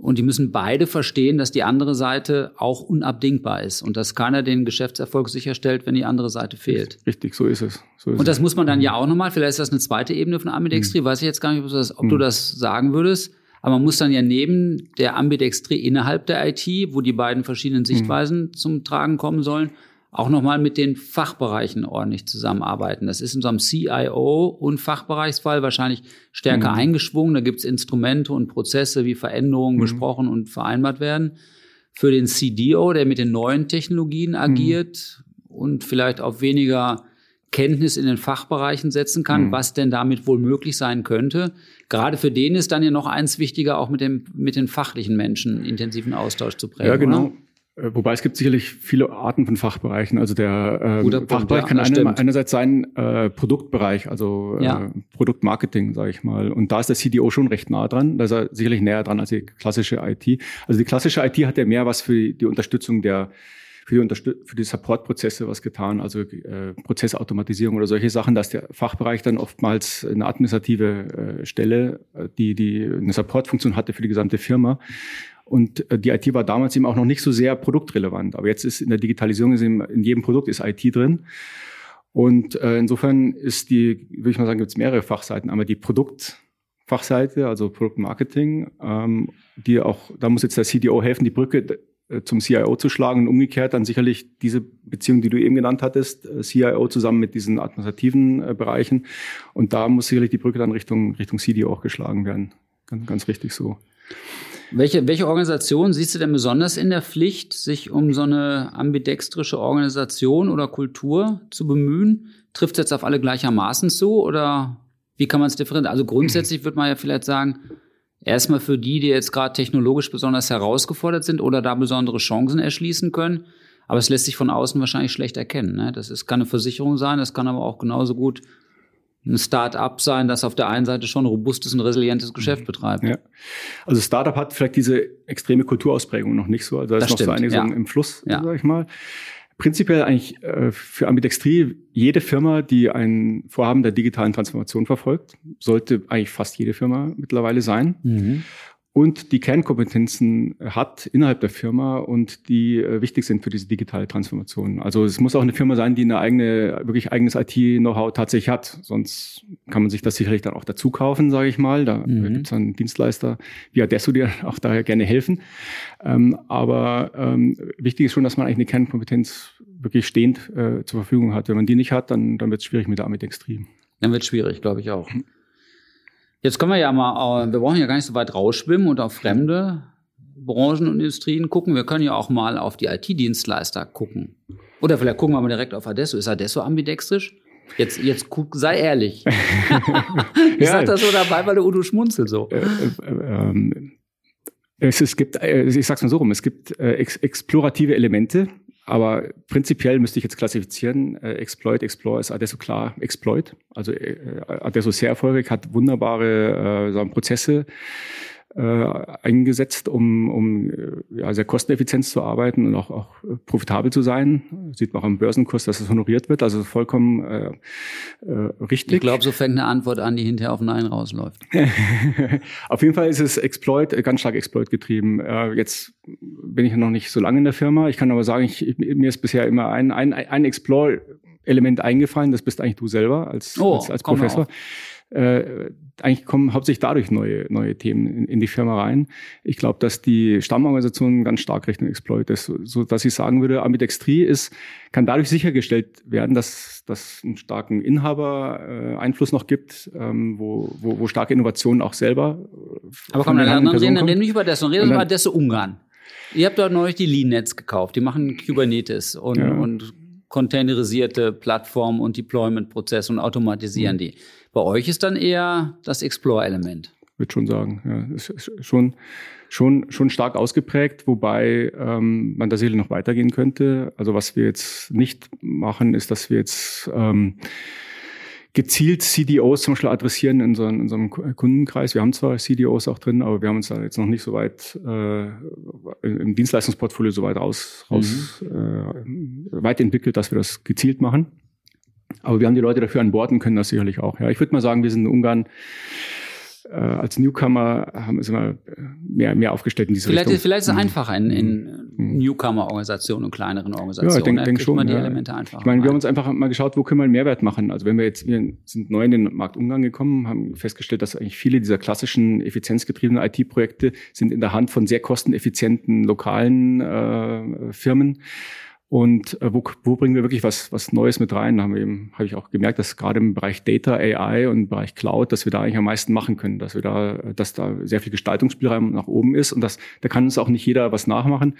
Und 0.00 0.18
die 0.18 0.22
müssen 0.22 0.52
beide 0.52 0.86
verstehen, 0.86 1.38
dass 1.38 1.50
die 1.50 1.62
andere 1.62 1.94
Seite 1.94 2.52
auch 2.56 2.80
unabdingbar 2.80 3.62
ist 3.62 3.82
und 3.82 3.96
dass 3.96 4.14
keiner 4.14 4.42
den 4.42 4.64
Geschäftserfolg 4.64 5.28
sicherstellt, 5.28 5.86
wenn 5.86 5.94
die 5.94 6.04
andere 6.04 6.30
Seite 6.30 6.56
fehlt. 6.56 6.98
Richtig, 7.06 7.34
so 7.34 7.46
ist 7.46 7.62
es. 7.62 7.82
So 7.96 8.12
ist 8.12 8.18
und 8.18 8.28
das 8.28 8.40
muss 8.40 8.56
man 8.56 8.66
dann 8.66 8.80
ja 8.80 8.94
auch 8.94 9.06
nochmal, 9.06 9.30
vielleicht 9.30 9.50
ist 9.50 9.58
das 9.58 9.70
eine 9.70 9.80
zweite 9.80 10.14
Ebene 10.14 10.40
von 10.40 10.50
Ambidextrie, 10.50 11.00
mhm. 11.00 11.04
weiß 11.04 11.20
ich 11.22 11.26
jetzt 11.26 11.40
gar 11.40 11.52
nicht, 11.52 11.64
ob, 11.64 11.70
das, 11.70 11.96
ob 11.96 12.04
mhm. 12.04 12.08
du 12.10 12.18
das 12.18 12.52
sagen 12.52 12.92
würdest. 12.92 13.34
Aber 13.60 13.74
man 13.74 13.84
muss 13.84 13.96
dann 13.96 14.12
ja 14.12 14.22
neben 14.22 14.88
der 14.98 15.16
Ambidextrie 15.16 15.76
innerhalb 15.76 16.26
der 16.26 16.46
IT, 16.46 16.66
wo 16.92 17.00
die 17.00 17.12
beiden 17.12 17.42
verschiedenen 17.42 17.84
Sichtweisen 17.84 18.42
mhm. 18.42 18.52
zum 18.54 18.84
Tragen 18.84 19.16
kommen 19.16 19.42
sollen, 19.42 19.70
auch 20.10 20.30
nochmal 20.30 20.58
mit 20.58 20.78
den 20.78 20.96
Fachbereichen 20.96 21.84
ordentlich 21.84 22.26
zusammenarbeiten. 22.26 23.06
Das 23.06 23.20
ist 23.20 23.34
in 23.34 23.42
so 23.42 23.48
einem 23.48 23.58
CIO- 23.58 24.46
und 24.46 24.78
Fachbereichsfall 24.78 25.62
wahrscheinlich 25.62 26.02
stärker 26.32 26.72
mhm. 26.72 26.78
eingeschwungen. 26.78 27.34
Da 27.34 27.40
gibt 27.40 27.58
es 27.58 27.64
Instrumente 27.64 28.32
und 28.32 28.48
Prozesse, 28.48 29.04
wie 29.04 29.14
Veränderungen 29.14 29.76
mhm. 29.76 29.80
besprochen 29.80 30.28
und 30.28 30.48
vereinbart 30.48 31.00
werden. 31.00 31.36
Für 31.92 32.10
den 32.10 32.26
CDO, 32.26 32.92
der 32.92 33.04
mit 33.04 33.18
den 33.18 33.32
neuen 33.32 33.68
Technologien 33.68 34.34
agiert 34.34 35.22
mhm. 35.48 35.56
und 35.56 35.84
vielleicht 35.84 36.20
auf 36.20 36.40
weniger 36.40 37.04
Kenntnis 37.50 37.96
in 37.96 38.06
den 38.06 38.18
Fachbereichen 38.18 38.90
setzen 38.90 39.24
kann, 39.24 39.46
mhm. 39.46 39.52
was 39.52 39.74
denn 39.74 39.90
damit 39.90 40.26
wohl 40.26 40.38
möglich 40.38 40.76
sein 40.76 41.02
könnte. 41.02 41.52
Gerade 41.88 42.16
für 42.16 42.30
den 42.30 42.54
ist 42.54 42.72
dann 42.72 42.82
ja 42.82 42.90
noch 42.90 43.06
eins 43.06 43.38
wichtiger, 43.38 43.78
auch 43.78 43.88
mit 43.90 44.00
dem 44.00 44.24
mit 44.34 44.56
den 44.56 44.68
fachlichen 44.68 45.16
Menschen 45.16 45.64
intensiven 45.64 46.14
Austausch 46.14 46.56
zu 46.56 46.68
prägen. 46.68 46.90
Ja, 46.90 46.96
genau. 46.96 47.26
Oder? 47.26 47.32
Äh, 47.78 47.94
wobei 47.94 48.12
es 48.12 48.22
gibt 48.22 48.36
sicherlich 48.36 48.70
viele 48.70 49.10
Arten 49.10 49.46
von 49.46 49.56
Fachbereichen. 49.56 50.18
Also 50.18 50.34
der 50.34 51.02
äh, 51.04 51.26
Fachbereich 51.26 51.62
ja, 51.62 51.68
kann 51.68 51.78
eine, 51.78 52.18
einerseits 52.18 52.50
sein 52.50 52.94
äh, 52.96 53.30
Produktbereich, 53.30 54.10
also 54.10 54.58
ja. 54.60 54.86
äh, 54.86 54.90
Produktmarketing, 55.16 55.94
sage 55.94 56.10
ich 56.10 56.24
mal. 56.24 56.50
Und 56.50 56.72
da 56.72 56.80
ist 56.80 56.88
der 56.88 56.96
CDO 56.96 57.30
schon 57.30 57.48
recht 57.48 57.70
nah 57.70 57.88
dran. 57.88 58.18
Da 58.18 58.24
ist 58.24 58.32
er 58.32 58.48
sicherlich 58.52 58.80
näher 58.80 59.04
dran 59.04 59.20
als 59.20 59.30
die 59.30 59.42
klassische 59.42 59.96
IT. 59.96 60.42
Also 60.66 60.78
die 60.78 60.84
klassische 60.84 61.24
IT 61.24 61.36
hat 61.46 61.58
ja 61.58 61.64
mehr 61.64 61.86
was 61.86 62.00
für 62.02 62.32
die 62.32 62.46
Unterstützung 62.46 63.02
der 63.02 63.30
für 63.88 63.94
die, 63.94 64.00
Unterstüt 64.02 64.36
für 64.44 64.54
die 64.54 64.64
Support-Prozesse 64.64 65.48
was 65.48 65.62
getan, 65.62 66.02
also 66.02 66.20
äh, 66.20 66.74
Prozessautomatisierung 66.84 67.74
oder 67.78 67.86
solche 67.86 68.10
Sachen, 68.10 68.34
dass 68.34 68.50
der 68.50 68.68
Fachbereich 68.70 69.22
dann 69.22 69.38
oftmals 69.38 70.04
eine 70.04 70.26
administrative 70.26 71.38
äh, 71.40 71.46
Stelle, 71.46 72.00
äh, 72.12 72.28
die, 72.36 72.54
die 72.54 72.84
eine 72.84 73.14
Support-Funktion 73.14 73.76
hatte 73.76 73.94
für 73.94 74.02
die 74.02 74.08
gesamte 74.08 74.36
Firma. 74.36 74.78
Und 75.48 75.90
äh, 75.90 75.98
die 75.98 76.10
IT 76.10 76.32
war 76.34 76.44
damals 76.44 76.76
eben 76.76 76.86
auch 76.86 76.96
noch 76.96 77.04
nicht 77.04 77.22
so 77.22 77.32
sehr 77.32 77.56
produktrelevant. 77.56 78.36
Aber 78.36 78.48
jetzt 78.48 78.64
ist 78.64 78.80
in 78.80 78.90
der 78.90 78.98
Digitalisierung 78.98 79.52
ist 79.52 79.62
in, 79.62 79.80
in 79.80 80.02
jedem 80.02 80.22
Produkt 80.22 80.48
ist 80.48 80.60
IT 80.60 80.94
drin. 80.94 81.24
Und 82.12 82.60
äh, 82.60 82.78
insofern 82.78 83.32
ist 83.32 83.70
die, 83.70 84.08
würde 84.10 84.30
ich 84.30 84.38
mal 84.38 84.46
sagen, 84.46 84.58
gibt 84.58 84.70
es 84.70 84.76
mehrere 84.76 85.02
Fachseiten. 85.02 85.50
Einmal 85.50 85.66
die 85.66 85.76
Produktfachseite, 85.76 87.48
also 87.48 87.70
Produktmarketing, 87.70 88.70
ähm, 88.82 89.30
die 89.56 89.80
auch, 89.80 90.10
da 90.18 90.28
muss 90.28 90.42
jetzt 90.42 90.56
der 90.56 90.64
CDO 90.64 91.02
helfen, 91.02 91.24
die 91.24 91.30
Brücke 91.30 91.78
äh, 92.08 92.22
zum 92.22 92.40
CIO 92.40 92.76
zu 92.76 92.88
schlagen 92.88 93.22
und 93.22 93.28
umgekehrt 93.28 93.72
dann 93.72 93.84
sicherlich 93.84 94.38
diese 94.38 94.60
Beziehung, 94.60 95.20
die 95.20 95.28
du 95.28 95.38
eben 95.38 95.54
genannt 95.54 95.82
hattest, 95.82 96.26
äh, 96.26 96.42
CIO 96.42 96.88
zusammen 96.88 97.20
mit 97.20 97.34
diesen 97.34 97.58
administrativen 97.58 98.56
Bereichen. 98.56 99.06
Und 99.54 99.72
da 99.72 99.88
muss 99.88 100.08
sicherlich 100.08 100.30
die 100.30 100.38
Brücke 100.38 100.58
dann 100.58 100.72
Richtung, 100.72 101.14
Richtung 101.14 101.38
CDO 101.38 101.70
auch 101.70 101.82
geschlagen 101.82 102.24
werden. 102.24 102.52
Ganz, 102.86 103.06
ganz 103.06 103.28
richtig 103.28 103.52
so. 103.52 103.78
Welche, 104.70 105.08
welche 105.08 105.26
Organisation 105.26 105.92
siehst 105.92 106.14
du 106.14 106.18
denn 106.18 106.32
besonders 106.32 106.76
in 106.76 106.90
der 106.90 107.00
Pflicht, 107.00 107.54
sich 107.54 107.90
um 107.90 108.12
so 108.12 108.22
eine 108.22 108.72
ambidextrische 108.74 109.58
Organisation 109.58 110.50
oder 110.50 110.68
Kultur 110.68 111.40
zu 111.50 111.66
bemühen? 111.66 112.34
Trifft 112.52 112.74
es 112.74 112.78
jetzt 112.78 112.92
auf 112.92 113.04
alle 113.04 113.20
gleichermaßen 113.20 113.88
zu 113.88 114.22
oder 114.22 114.76
wie 115.16 115.26
kann 115.26 115.40
man 115.40 115.46
es 115.46 115.56
differenzieren? 115.56 115.90
Also 115.90 116.04
grundsätzlich 116.04 116.64
würde 116.64 116.76
man 116.76 116.88
ja 116.88 116.96
vielleicht 116.96 117.24
sagen, 117.24 117.60
erstmal 118.20 118.60
für 118.60 118.78
die, 118.78 119.00
die 119.00 119.08
jetzt 119.08 119.32
gerade 119.32 119.54
technologisch 119.54 120.10
besonders 120.10 120.50
herausgefordert 120.50 121.24
sind 121.24 121.40
oder 121.40 121.62
da 121.62 121.74
besondere 121.74 122.18
Chancen 122.18 122.58
erschließen 122.58 123.10
können. 123.10 123.46
Aber 123.86 123.98
es 123.98 124.10
lässt 124.10 124.26
sich 124.26 124.36
von 124.36 124.50
außen 124.50 124.78
wahrscheinlich 124.80 125.12
schlecht 125.12 125.38
erkennen. 125.38 125.76
Ne? 125.76 125.92
Das 125.92 126.10
ist, 126.10 126.26
kann 126.26 126.40
eine 126.40 126.48
Versicherung 126.48 126.98
sein, 126.98 127.18
das 127.18 127.32
kann 127.32 127.48
aber 127.48 127.60
auch 127.60 127.78
genauso 127.78 128.14
gut 128.14 128.42
ein 129.28 129.38
Start-up 129.38 130.00
sein, 130.00 130.26
das 130.28 130.44
auf 130.44 130.54
der 130.54 130.68
einen 130.68 130.86
Seite 130.86 131.06
schon 131.06 131.24
ein 131.24 131.28
robustes 131.28 131.74
und 131.74 131.80
resilientes 131.80 132.32
Geschäft 132.32 132.62
mhm. 132.62 132.66
betreibt. 132.66 133.04
Ja. 133.04 133.18
Also 133.86 134.00
Start-up 134.00 134.36
hat 134.36 134.52
vielleicht 134.52 134.76
diese 134.76 135.02
extreme 135.26 135.64
Kulturausprägung 135.64 136.34
noch 136.34 136.46
nicht 136.46 136.64
so. 136.64 136.78
Also 136.78 136.94
da 136.94 136.98
ist 136.98 137.10
noch 137.10 137.16
stimmt, 137.16 137.26
so 137.26 137.32
einiges 137.32 137.54
ja. 137.54 137.64
im 137.64 137.86
Fluss, 137.86 138.24
ja. 138.26 138.42
sag 138.42 138.56
ich 138.56 138.64
mal. 138.64 138.86
Prinzipiell 139.58 140.04
eigentlich 140.04 140.40
äh, 140.44 140.70
für 140.70 141.08
Ambidextrie, 141.08 141.76
jede 141.92 142.20
Firma, 142.20 142.62
die 142.62 142.90
ein 142.90 143.44
Vorhaben 143.48 143.82
der 143.82 143.90
digitalen 143.90 144.32
Transformation 144.32 144.86
verfolgt, 144.86 145.36
sollte 145.58 146.02
eigentlich 146.08 146.30
fast 146.30 146.58
jede 146.58 146.74
Firma 146.74 147.12
mittlerweile 147.16 147.60
sein. 147.60 147.96
Mhm 148.02 148.44
und 148.92 149.30
die 149.30 149.38
Kernkompetenzen 149.38 150.56
hat 150.60 151.06
innerhalb 151.06 151.40
der 151.40 151.50
Firma 151.50 151.98
und 151.98 152.48
die 152.48 152.78
äh, 152.78 153.00
wichtig 153.00 153.24
sind 153.24 153.44
für 153.44 153.50
diese 153.50 153.68
digitale 153.68 154.08
Transformation. 154.08 154.80
Also 154.82 155.04
es 155.04 155.20
muss 155.20 155.36
auch 155.36 155.42
eine 155.42 155.52
Firma 155.52 155.76
sein, 155.76 155.94
die 155.94 156.02
eine 156.02 156.18
eigene, 156.18 156.80
wirklich 156.84 157.12
eigenes 157.12 157.36
IT-Know-how 157.36 158.12
tatsächlich 158.12 158.48
hat. 158.48 158.78
Sonst 158.82 159.46
kann 159.70 159.82
man 159.82 159.90
sich 159.90 160.02
das 160.02 160.16
sicherlich 160.16 160.42
dann 160.42 160.54
auch 160.54 160.64
dazu 160.64 160.90
kaufen, 160.90 161.30
sage 161.30 161.48
ich 161.48 161.58
mal. 161.58 161.84
Da 161.84 161.98
mhm. 161.98 162.32
gibt 162.32 162.46
es 162.46 162.52
einen 162.52 162.74
Dienstleister 162.74 163.38
wie 163.72 163.82
Adesso, 163.82 164.10
die 164.10 164.24
auch 164.42 164.58
daher 164.58 164.82
gerne 164.82 165.04
helfen. 165.04 165.42
Ähm, 166.02 166.36
aber 166.48 167.12
ähm, 167.14 167.56
wichtig 167.78 168.06
ist 168.06 168.12
schon, 168.12 168.24
dass 168.24 168.36
man 168.36 168.46
eigentlich 168.46 168.56
eine 168.56 168.66
Kernkompetenz 168.66 169.52
wirklich 169.80 170.06
stehend 170.06 170.50
äh, 170.56 170.84
zur 170.84 171.02
Verfügung 171.02 171.34
hat. 171.34 171.48
Wenn 171.48 171.56
man 171.56 171.66
die 171.66 171.76
nicht 171.76 171.92
hat, 171.92 172.10
dann, 172.10 172.36
dann 172.38 172.50
wird 172.50 172.62
es 172.62 172.64
schwierig 172.64 172.88
mit 172.88 172.98
der 172.98 173.06
Amit-Extreme. 173.06 173.66
Dann 174.00 174.10
wird 174.10 174.22
es 174.22 174.28
schwierig, 174.28 174.60
glaube 174.60 174.80
ich 174.80 174.90
auch. 174.90 175.08
Jetzt 176.42 176.58
können 176.58 176.70
wir 176.70 176.78
ja 176.78 176.92
mal, 176.92 177.48
äh, 177.48 177.52
wir 177.52 177.58
brauchen 177.58 177.78
ja 177.78 177.86
gar 177.86 177.96
nicht 177.96 178.04
so 178.04 178.14
weit 178.14 178.34
rausschwimmen 178.34 178.86
und 178.86 179.00
auf 179.00 179.12
fremde 179.12 179.82
Branchen 180.36 180.86
und 180.86 181.00
Industrien 181.00 181.50
gucken. 181.50 181.74
Wir 181.74 181.84
können 181.84 182.04
ja 182.04 182.14
auch 182.14 182.30
mal 182.30 182.58
auf 182.58 182.76
die 182.76 182.86
IT-Dienstleister 182.86 183.84
gucken. 183.86 184.36
Oder 184.80 184.98
vielleicht 184.98 185.18
gucken 185.18 185.34
wir 185.34 185.40
mal 185.40 185.48
direkt 185.48 185.74
auf 185.74 185.86
Adesso. 185.86 186.16
Ist 186.16 186.28
Adesso 186.28 186.60
ambidextrisch? 186.60 187.36
Jetzt, 187.76 187.98
jetzt 187.98 188.30
guck, 188.30 188.54
sei 188.54 188.78
ehrlich. 188.78 189.24
ich 190.58 190.64
ja, 190.64 190.72
sag 190.72 190.86
das 190.86 191.00
so 191.00 191.12
dabei, 191.12 191.44
weil 191.44 191.56
der 191.56 191.64
Udo 191.64 191.82
schmunzelt 191.82 192.28
so. 192.28 192.48
Äh, 192.50 192.58
äh, 192.58 192.62
ähm, 193.02 193.92
es, 194.78 195.00
es 195.00 195.16
gibt, 195.16 195.42
ich 195.42 195.86
sag's 195.86 196.02
mal 196.02 196.08
so 196.08 196.18
rum, 196.18 196.30
es 196.30 196.40
gibt 196.40 196.78
ex 196.78 197.16
explorative 197.16 197.96
Elemente, 197.96 198.48
aber 198.88 199.28
prinzipiell 199.48 199.98
müsste 199.98 200.18
ich 200.18 200.22
jetzt 200.22 200.38
klassifizieren, 200.38 201.22
äh, 201.22 201.34
Exploit, 201.34 201.82
Explore 201.82 202.20
ist 202.20 202.30
Adesso 202.30 202.56
klar 202.56 202.94
Exploit. 203.00 203.54
Also 203.74 203.92
äh, 203.92 204.16
Adesso 204.48 204.90
sehr 204.90 205.10
erfolgreich, 205.10 205.50
hat 205.50 205.74
wunderbare 205.74 206.90
äh, 206.94 207.06
Prozesse 207.10 207.66
äh, 208.58 209.06
eingesetzt, 209.22 209.88
um, 209.88 210.28
um 210.30 210.70
äh, 210.70 210.92
ja, 211.10 211.32
sehr 211.32 211.44
kosteneffizient 211.44 212.04
zu 212.04 212.22
arbeiten 212.22 212.66
und 212.66 212.74
auch, 212.74 212.90
auch 212.90 213.08
profitabel 213.46 213.92
zu 213.92 214.02
sein. 214.02 214.72
Sieht 214.74 214.92
man 214.92 215.02
auch 215.02 215.06
am 215.06 215.18
Börsenkurs, 215.18 215.64
dass 215.64 215.80
es 215.80 215.88
honoriert 215.88 216.28
wird, 216.28 216.42
also 216.42 216.64
vollkommen 216.64 217.24
äh, 217.24 217.50
äh, 218.26 218.32
richtig. 218.68 218.94
Ich 218.94 219.00
glaube, 219.00 219.22
so 219.22 219.30
fängt 219.30 219.52
eine 219.52 219.64
Antwort 219.64 220.00
an, 220.00 220.16
die 220.16 220.24
hinterher 220.24 220.52
auf 220.52 220.60
Nein 220.60 220.86
rausläuft. 220.86 221.46
auf 222.68 222.82
jeden 222.82 222.94
Fall 222.94 223.08
ist 223.08 223.20
es 223.20 223.36
Exploit, 223.36 223.92
äh, 223.92 224.02
ganz 224.02 224.20
stark 224.20 224.34
Exploit 224.34 224.70
getrieben. 224.70 225.20
Äh, 225.20 225.52
jetzt 225.52 225.92
bin 226.42 226.66
ich 226.66 226.74
noch 226.74 226.90
nicht 226.90 227.12
so 227.12 227.20
lange 227.20 227.38
in 227.38 227.44
der 227.44 227.52
Firma. 227.52 227.88
Ich 227.88 227.96
kann 227.96 228.10
aber 228.10 228.24
sagen, 228.24 228.44
ich, 228.44 228.76
mir 228.76 229.08
ist 229.08 229.18
bisher 229.18 229.46
immer 229.46 229.68
ein, 229.68 229.92
ein, 229.92 230.12
ein 230.12 230.44
Explore 230.44 231.00
Element 231.48 231.80
eingefallen, 231.80 232.32
das 232.32 232.42
bist 232.42 232.60
eigentlich 232.60 232.76
du 232.76 232.86
selber 232.86 233.28
als, 233.28 233.58
oh, 233.58 233.76
als, 233.76 233.90
als 233.90 234.02
Professor. 234.02 234.46
Äh, 235.10 235.70
eigentlich 236.02 236.26
kommen 236.26 236.52
hauptsächlich 236.52 236.80
dadurch 236.80 237.10
neue, 237.10 237.46
neue 237.48 237.76
Themen 237.76 238.06
in, 238.06 238.24
in 238.26 238.40
die 238.40 238.46
Firma 238.46 238.80
rein. 238.80 239.08
Ich 239.42 239.56
glaube, 239.56 239.78
dass 239.80 240.02
die 240.02 240.42
Stammorganisation 240.42 241.24
ganz 241.24 241.40
stark 241.40 241.66
Richtung 241.66 241.88
Exploit 241.88 242.28
ist, 242.28 242.52
so 242.64 242.84
dass 242.84 243.04
ich 243.06 243.14
sagen 243.14 243.40
würde, 243.40 243.62
Ambidextrie 243.62 244.22
ist, 244.22 244.54
kann 244.92 245.06
dadurch 245.06 245.30
sichergestellt 245.30 246.02
werden, 246.04 246.34
dass 246.34 246.78
dass 246.88 247.20
einen 247.22 247.36
starken 247.36 247.82
Inhaber 247.82 248.60
äh, 248.66 248.96
Einfluss 248.96 249.32
noch 249.32 249.46
gibt, 249.46 249.90
ähm, 249.94 250.38
wo, 250.38 250.74
wo, 250.80 250.98
wo 250.98 251.06
starke 251.06 251.34
Innovationen 251.34 251.82
auch 251.82 251.92
selber. 251.92 252.38
Äh, 252.40 252.88
Aber 253.12 253.24
komm, 253.24 253.36
dann, 253.36 253.64
dann 253.64 253.76
reden 253.76 254.06
wir 254.06 254.16
nicht 254.16 254.30
über 254.30 254.44
das, 254.44 254.60
sondern 254.60 254.80
reden 254.80 254.90
wir 254.90 254.96
über 254.96 255.04
das 255.04 255.26
Ungarn. 255.26 255.80
Ihr 256.34 256.46
habt 256.46 256.58
dort 256.58 256.72
neulich 256.72 256.94
die 256.94 257.06
Lean-Netz 257.06 257.56
gekauft, 257.56 257.96
die 257.96 258.00
machen 258.00 258.36
Kubernetes 258.36 259.16
und, 259.16 259.38
ja. 259.38 259.50
und 259.50 259.94
containerisierte 260.28 261.32
Plattformen 261.32 262.00
und 262.00 262.16
Deployment-Prozesse 262.16 263.12
und 263.12 263.18
automatisieren 263.18 263.96
mhm. 263.96 263.98
die. 263.98 264.14
Bei 264.52 264.60
euch 264.60 264.88
ist 264.88 265.02
dann 265.02 265.16
eher 265.16 265.78
das 265.84 266.02
Explore-Element. 266.02 266.92
Würde 267.16 267.32
schon 267.32 267.46
sagen, 267.46 267.82
ja, 267.84 268.14
ist 268.14 268.50
schon 268.60 268.94
schon 269.48 269.86
schon 269.90 270.10
stark 270.10 270.36
ausgeprägt, 270.36 271.06
wobei 271.06 271.72
ähm, 271.76 272.36
man 272.36 272.50
da 272.50 272.56
sicherlich 272.56 272.80
noch 272.80 272.90
weitergehen 272.90 273.30
könnte. 273.30 273.92
Also 273.96 274.14
was 274.14 274.36
wir 274.36 274.44
jetzt 274.44 274.92
nicht 274.92 275.28
machen, 275.42 275.94
ist, 275.94 276.10
dass 276.10 276.30
wir 276.30 276.36
jetzt 276.36 276.90
ähm, 276.94 277.38
gezielt 278.54 279.02
CDOs 279.02 279.62
zum 279.62 279.74
Beispiel 279.74 279.90
adressieren 279.90 280.40
in 280.40 280.46
unserem, 280.50 280.74
in 280.76 280.80
unserem 280.82 281.10
Kundenkreis. 281.10 281.94
Wir 281.94 282.02
haben 282.02 282.12
zwar 282.12 282.36
CDOs 282.38 282.88
auch 282.88 282.98
drin, 282.98 283.22
aber 283.22 283.40
wir 283.42 283.48
haben 283.48 283.56
uns 283.56 283.68
da 283.68 283.80
jetzt 283.82 283.98
noch 283.98 284.06
nicht 284.06 284.22
so 284.22 284.32
weit 284.32 284.78
äh, 284.86 285.28
im 286.02 286.34
Dienstleistungsportfolio 286.34 287.12
so 287.12 287.22
weit 287.22 287.36
raus, 287.36 287.86
raus 287.90 288.42
mhm. 288.42 289.48
äh, 289.52 289.62
weit 289.62 289.80
entwickelt, 289.80 290.16
dass 290.16 290.30
wir 290.30 290.38
das 290.38 290.64
gezielt 290.64 291.00
machen. 291.00 291.26
Aber 292.22 292.40
wir 292.40 292.46
haben 292.46 292.54
die 292.54 292.60
Leute 292.60 292.80
dafür 292.80 293.00
an 293.00 293.12
Bord 293.12 293.30
und 293.30 293.38
können 293.38 293.56
das 293.56 293.68
sicherlich 293.68 294.00
auch. 294.00 294.18
Ja, 294.18 294.30
ich 294.30 294.40
würde 294.40 294.52
mal 294.52 294.60
sagen, 294.60 294.82
wir 294.82 294.90
sind 294.90 295.02
in 295.02 295.08
Ungarn 295.08 295.46
äh, 296.70 296.74
als 296.74 297.18
Newcomer 297.18 297.92
haben 297.94 298.22
sind 298.22 298.34
wir 298.34 298.58
mehr, 299.06 299.34
mehr 299.34 299.52
aufgestellt 299.52 299.88
in 299.88 299.94
diese 299.94 300.08
vielleicht, 300.08 300.28
Richtung. 300.28 300.42
Vielleicht 300.42 300.60
ist 300.60 300.68
es 300.68 300.74
mhm. 300.74 300.80
einfacher 300.80 301.16
in, 301.16 301.30
in 301.30 301.90
mhm. 301.96 302.18
Newcomer-Organisationen 302.18 303.24
und 303.24 303.30
kleineren 303.30 303.74
Organisationen. 303.74 304.10
Ja, 304.10 304.18
ich 304.18 304.24
denke 304.24 304.42
denk 304.42 304.60
schon. 304.60 304.76
Man 304.76 304.86
die 304.86 304.92
ja. 304.92 304.98
Elemente 304.98 305.34
einfacher 305.34 305.60
ich 305.60 305.66
meine, 305.66 305.82
wir 305.82 305.88
haben 305.88 305.94
uns 305.94 306.04
einfach 306.04 306.30
mal 306.32 306.48
geschaut, 306.48 306.76
wo 306.76 306.82
können 306.82 307.00
wir 307.00 307.04
einen 307.04 307.12
Mehrwert 307.12 307.42
machen. 307.42 307.70
Also 307.70 307.86
wenn 307.86 307.96
wir 307.96 308.04
jetzt, 308.04 308.26
wir 308.26 308.52
sind 308.64 308.90
neu 308.90 309.04
in 309.04 309.10
den 309.10 309.34
Marktumgang 309.34 309.82
gekommen, 309.82 310.28
haben 310.28 310.56
festgestellt, 310.56 311.02
dass 311.02 311.16
eigentlich 311.16 311.36
viele 311.36 311.58
dieser 311.58 311.78
klassischen 311.78 312.40
effizienzgetriebenen 312.40 313.22
IT-Projekte 313.22 313.92
sind 314.12 314.32
in 314.32 314.40
der 314.40 314.52
Hand 314.52 314.70
von 314.70 314.86
sehr 314.86 315.00
kosteneffizienten 315.00 316.04
lokalen 316.04 316.80
äh, 316.80 317.72
Firmen. 317.72 318.18
Und 318.90 319.40
äh, 319.42 319.52
wo, 319.52 319.62
wo 319.84 319.96
bringen 319.96 320.14
wir 320.14 320.22
wirklich 320.22 320.42
was, 320.42 320.72
was 320.72 320.92
Neues 320.92 321.20
mit 321.20 321.32
rein? 321.32 321.58
Da 321.58 321.64
haben 321.64 321.74
wir 321.74 321.82
eben, 321.82 322.10
habe 322.14 322.24
ich 322.24 322.34
auch 322.34 322.50
gemerkt, 322.50 322.78
dass 322.78 322.96
gerade 322.96 323.20
im 323.20 323.34
Bereich 323.34 323.62
Data, 323.62 323.94
AI 323.94 324.48
und 324.48 324.68
Bereich 324.68 324.94
Cloud, 324.94 325.30
dass 325.30 325.44
wir 325.44 325.50
da 325.50 325.60
eigentlich 325.60 325.76
am 325.76 325.84
meisten 325.84 326.14
machen 326.14 326.36
können, 326.36 326.58
dass 326.58 326.74
wir 326.74 326.80
da, 326.80 327.18
dass 327.36 327.52
da 327.52 327.76
sehr 327.84 328.00
viel 328.00 328.10
Gestaltungsspielraum 328.10 328.92
nach 328.92 329.06
oben 329.06 329.34
ist 329.34 329.52
und 329.52 329.60
das, 329.60 329.78
da 330.00 330.08
kann 330.08 330.24
uns 330.24 330.38
auch 330.38 330.48
nicht 330.48 330.64
jeder 330.64 330.90
was 330.90 331.06
nachmachen. 331.06 331.54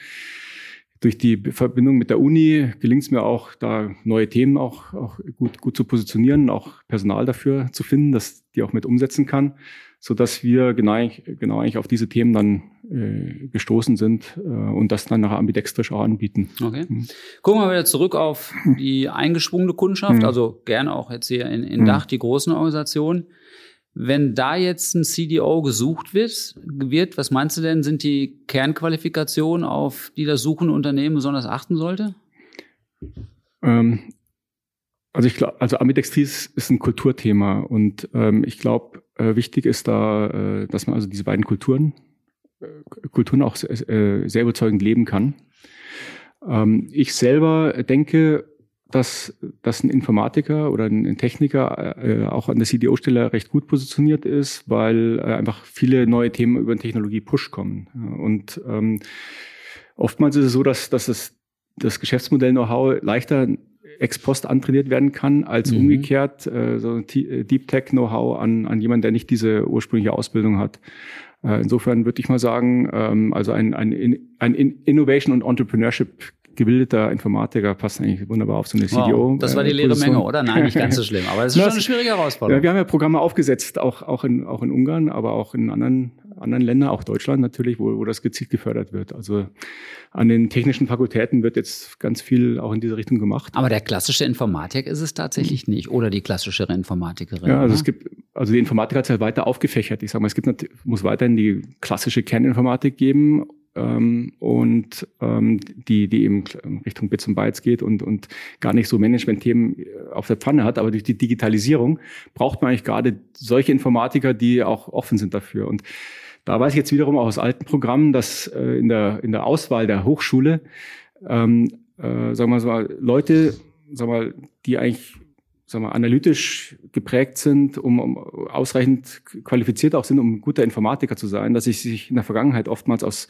Durch 1.00 1.18
die 1.18 1.37
Verbindung 1.52 1.97
mit 1.99 2.11
der 2.11 2.18
Uni 2.18 2.73
gelingt 2.80 3.02
es 3.02 3.11
mir 3.11 3.23
auch, 3.23 3.54
da 3.54 3.90
neue 4.04 4.28
Themen 4.28 4.56
auch, 4.56 4.94
auch 4.94 5.20
gut, 5.37 5.61
gut 5.61 5.76
zu 5.76 5.85
positionieren, 5.85 6.49
auch 6.49 6.82
Personal 6.88 7.25
dafür 7.26 7.68
zu 7.73 7.85
finden, 7.85 8.11
dass 8.11 8.50
die 8.52 8.62
auch 8.62 8.73
mit 8.73 8.87
umsetzen 8.87 9.26
kann 9.26 9.54
so 10.00 10.14
dass 10.14 10.44
wir 10.44 10.74
genau, 10.74 11.08
genau 11.40 11.60
eigentlich 11.60 11.78
auf 11.78 11.88
diese 11.88 12.08
Themen 12.08 12.32
dann 12.32 12.62
äh, 12.90 13.48
gestoßen 13.48 13.96
sind 13.96 14.38
äh, 14.38 14.48
und 14.48 14.92
das 14.92 15.06
dann 15.06 15.20
nachher 15.20 15.38
ambidextrisch 15.38 15.90
auch 15.92 16.00
anbieten. 16.00 16.50
Okay. 16.62 16.86
Mhm. 16.88 17.06
Gucken 17.42 17.62
wir 17.62 17.70
wieder 17.70 17.84
zurück 17.84 18.14
auf 18.14 18.54
die 18.78 19.08
eingeschwungene 19.08 19.74
Kundschaft, 19.74 20.20
mhm. 20.20 20.24
also 20.24 20.62
gerne 20.64 20.94
auch 20.94 21.10
jetzt 21.10 21.28
hier 21.28 21.46
in, 21.46 21.64
in 21.64 21.80
mhm. 21.80 21.86
Dach, 21.86 22.06
die 22.06 22.18
großen 22.18 22.52
Organisationen. 22.52 23.26
Wenn 23.94 24.34
da 24.36 24.54
jetzt 24.54 24.94
ein 24.94 25.02
CDO 25.02 25.60
gesucht 25.62 26.14
wird, 26.14 26.54
wird, 26.64 27.18
was 27.18 27.32
meinst 27.32 27.56
du 27.56 27.62
denn, 27.62 27.82
sind 27.82 28.04
die 28.04 28.44
Kernqualifikationen, 28.46 29.66
auf 29.66 30.12
die 30.16 30.24
das 30.24 30.42
suchende 30.42 30.72
Unternehmen 30.72 31.16
besonders 31.16 31.46
achten 31.46 31.76
sollte? 31.76 32.14
Ähm, 33.60 34.12
also 35.12 35.26
ich 35.26 35.34
glaube, 35.34 35.60
also 35.60 35.78
Ambidextris 35.78 36.46
ist 36.46 36.70
ein 36.70 36.78
Kulturthema 36.78 37.60
und 37.60 38.08
ähm, 38.14 38.44
ich 38.44 38.58
glaube, 38.58 39.02
äh, 39.18 39.37
wichtig 39.37 39.66
ist 39.66 39.88
da, 39.88 40.28
äh, 40.28 40.66
dass 40.66 40.87
man 40.87 40.94
also 40.94 41.08
diese 41.08 41.25
beiden 41.25 41.44
Kulturen, 41.44 41.94
äh, 42.60 43.08
Kulturen 43.10 43.42
auch 43.42 43.56
äh, 43.62 44.28
sehr 44.28 44.42
überzeugend 44.42 44.82
leben 44.82 45.04
kann. 45.04 45.34
Ähm, 46.46 46.88
ich 46.92 47.14
selber 47.14 47.82
denke, 47.82 48.44
dass, 48.90 49.38
dass 49.62 49.84
ein 49.84 49.90
Informatiker 49.90 50.72
oder 50.72 50.87
ein 50.87 51.18
Techniker 51.18 51.96
äh, 52.02 52.25
auch 52.26 52.48
an 52.48 52.56
der 52.56 52.66
CDO-Stelle 52.66 53.32
recht 53.32 53.50
gut 53.50 53.66
positioniert 53.66 54.25
ist, 54.25 54.68
weil 54.68 55.18
äh, 55.18 55.34
einfach 55.34 55.64
viele 55.64 56.06
neue 56.06 56.32
Themen 56.32 56.56
über 56.56 56.75
den 56.75 56.80
Technologie-Push 56.80 57.50
kommen. 57.50 57.88
Und 58.18 58.60
ähm, 58.66 59.00
oftmals 59.96 60.37
ist 60.37 60.46
es 60.46 60.52
so, 60.52 60.62
dass, 60.62 60.88
dass 60.88 61.08
es 61.08 61.38
das 61.78 62.00
Geschäftsmodell-Know-how 62.00 63.02
leichter 63.02 63.49
ex 63.99 64.18
post 64.18 64.47
antrainiert 64.47 64.90
werden 64.90 65.12
kann, 65.12 65.44
als 65.44 65.73
mhm. 65.73 65.78
umgekehrt 65.78 66.47
äh, 66.47 66.78
so 66.78 66.99
äh, 66.99 67.44
Deep 67.44 67.68
Tech 67.68 67.87
Know-how 67.87 68.38
an, 68.38 68.66
an 68.66 68.80
jemanden, 68.80 69.02
der 69.02 69.11
nicht 69.11 69.30
diese 69.30 69.68
ursprüngliche 69.68 70.12
Ausbildung 70.12 70.58
hat. 70.58 70.78
Äh, 71.42 71.61
insofern 71.61 72.04
würde 72.04 72.20
ich 72.20 72.28
mal 72.28 72.38
sagen, 72.38 72.88
ähm, 72.92 73.32
also 73.32 73.52
ein, 73.52 73.75
ein, 73.75 74.18
ein 74.38 74.54
Innovation 74.54 75.32
und 75.32 75.49
Entrepreneurship 75.49 76.32
gebildeter 76.58 77.12
Informatiker 77.12 77.75
passt 77.75 78.00
eigentlich 78.00 78.28
wunderbar 78.28 78.56
auf 78.56 78.66
so 78.66 78.76
eine 78.76 78.88
CDO. 78.88 79.32
Wow, 79.32 79.38
das 79.38 79.54
war 79.54 79.62
die 79.62 79.70
leere 79.70 79.97
Menge, 79.97 80.20
oder? 80.20 80.42
Nein, 80.42 80.64
nicht 80.64 80.76
ganz 80.76 80.97
so 80.97 81.02
schlimm. 81.04 81.25
Aber 81.30 81.44
es 81.44 81.54
ist 81.54 81.62
schon 81.62 81.70
eine 81.70 81.80
schwierige 81.80 82.11
Herausforderung. 82.11 82.58
Ja, 82.58 82.62
wir 82.62 82.70
haben 82.70 82.76
ja 82.76 82.85
Programme 82.85 83.20
aufgesetzt, 83.20 83.78
auch, 83.78 84.02
auch, 84.02 84.25
in, 84.25 84.44
auch 84.44 84.62
in 84.62 84.73
Ungarn, 84.73 85.08
aber 85.08 85.32
auch 85.32 85.54
in 85.54 85.70
anderen, 85.70 86.12
anderen 86.38 86.62
Ländern, 86.62 86.88
auch 86.88 87.04
Deutschland 87.04 87.40
natürlich, 87.40 87.78
wo, 87.78 87.97
wo 87.97 88.04
das 88.04 88.23
gezielt 88.23 88.50
gefördert 88.50 88.92
wird. 88.92 89.14
Also 89.14 89.47
an 90.11 90.28
den 90.28 90.50
technischen 90.50 90.87
Fakultäten 90.87 91.42
wird 91.42 91.57
jetzt 91.57 92.00
ganz 92.00 92.21
viel 92.23 92.59
auch 92.59 92.73
in 92.73 92.80
diese 92.80 92.97
Richtung 92.97 93.18
gemacht. 93.18 93.52
Aber 93.57 93.68
der 93.68 93.80
klassische 93.80 94.25
Informatik 94.25 94.87
ist 94.87 95.00
es 95.00 95.14
tatsächlich 95.14 95.68
nicht. 95.68 95.90
Oder 95.90 96.11
die 96.11 96.21
klassischere 96.21 96.73
Informatikerin. 96.73 97.49
Ja, 97.49 97.61
also 97.61 97.66
oder? 97.66 97.75
es 97.75 97.85
gibt, 97.85 98.09
also 98.35 98.53
die 98.53 98.59
Informatik 98.59 98.98
hat 98.98 99.05
es 99.05 99.09
ja 99.09 99.20
weiter 99.20 99.46
aufgefächert. 99.46 100.03
Ich 100.03 100.11
sage 100.11 100.22
mal, 100.22 100.29
es 100.29 100.35
gibt, 100.35 100.68
muss 100.85 101.05
weiterhin 101.05 101.37
die 101.37 101.62
klassische 101.81 102.22
Kerninformatik 102.22 102.96
geben 102.96 103.46
ähm, 103.79 104.33
und 104.38 105.07
ähm, 105.20 105.61
die, 105.74 106.09
die 106.09 106.24
eben 106.24 106.44
Richtung 106.85 107.09
Bits 107.09 107.27
und 107.29 107.35
Bytes 107.35 107.62
geht 107.62 107.83
und, 107.83 108.03
und 108.03 108.29
gar 108.61 108.72
nicht 108.74 108.88
so 108.88 108.98
Management-Themen 108.98 109.79
äh, 109.79 109.87
auf 110.12 110.27
der 110.27 110.37
Pfanne 110.37 110.64
hat. 110.64 110.79
Aber 110.79 110.90
durch 110.90 111.03
die 111.03 111.16
Digitalisierung 111.16 111.98
braucht 112.35 112.61
man 112.61 112.70
eigentlich 112.70 112.85
gerade 112.85 113.18
solche 113.35 113.72
Informatiker, 113.72 114.35
die 114.35 114.62
auch 114.62 114.88
offen 114.88 115.18
sind 115.18 115.35
dafür. 115.35 115.68
Und 115.68 115.83
da 116.48 116.58
weiß 116.58 116.72
ich 116.72 116.78
jetzt 116.78 116.92
wiederum 116.92 117.18
auch 117.18 117.26
aus 117.26 117.37
alten 117.37 117.66
Programmen, 117.66 118.14
dass 118.14 118.46
äh, 118.46 118.78
in, 118.78 118.88
der, 118.88 119.22
in 119.22 119.32
der 119.32 119.44
Auswahl 119.44 119.87
der 119.87 120.04
Hochschule, 120.04 120.62
ähm, 121.28 121.68
äh, 121.98 122.34
sagen 122.34 122.50
wir 122.50 122.64
mal, 122.64 122.96
Leute, 122.98 123.52
sagen 123.92 124.11
wir 124.11 124.18
mal, 124.18 124.34
die 124.64 124.78
eigentlich 124.78 125.14
sagen 125.66 125.84
wir, 125.84 125.94
analytisch 125.94 126.78
geprägt 126.92 127.37
sind, 127.37 127.76
um, 127.76 128.00
um 128.00 128.16
ausreichend 128.16 129.20
qualifiziert 129.44 129.94
auch 129.94 130.04
sind, 130.04 130.18
um 130.18 130.40
guter 130.40 130.64
Informatiker 130.64 131.16
zu 131.16 131.26
sein, 131.26 131.52
dass 131.52 131.66
ich 131.66 131.82
sich 131.82 132.08
in 132.08 132.14
der 132.14 132.24
Vergangenheit 132.24 132.66
oftmals 132.66 133.04
aus 133.04 133.28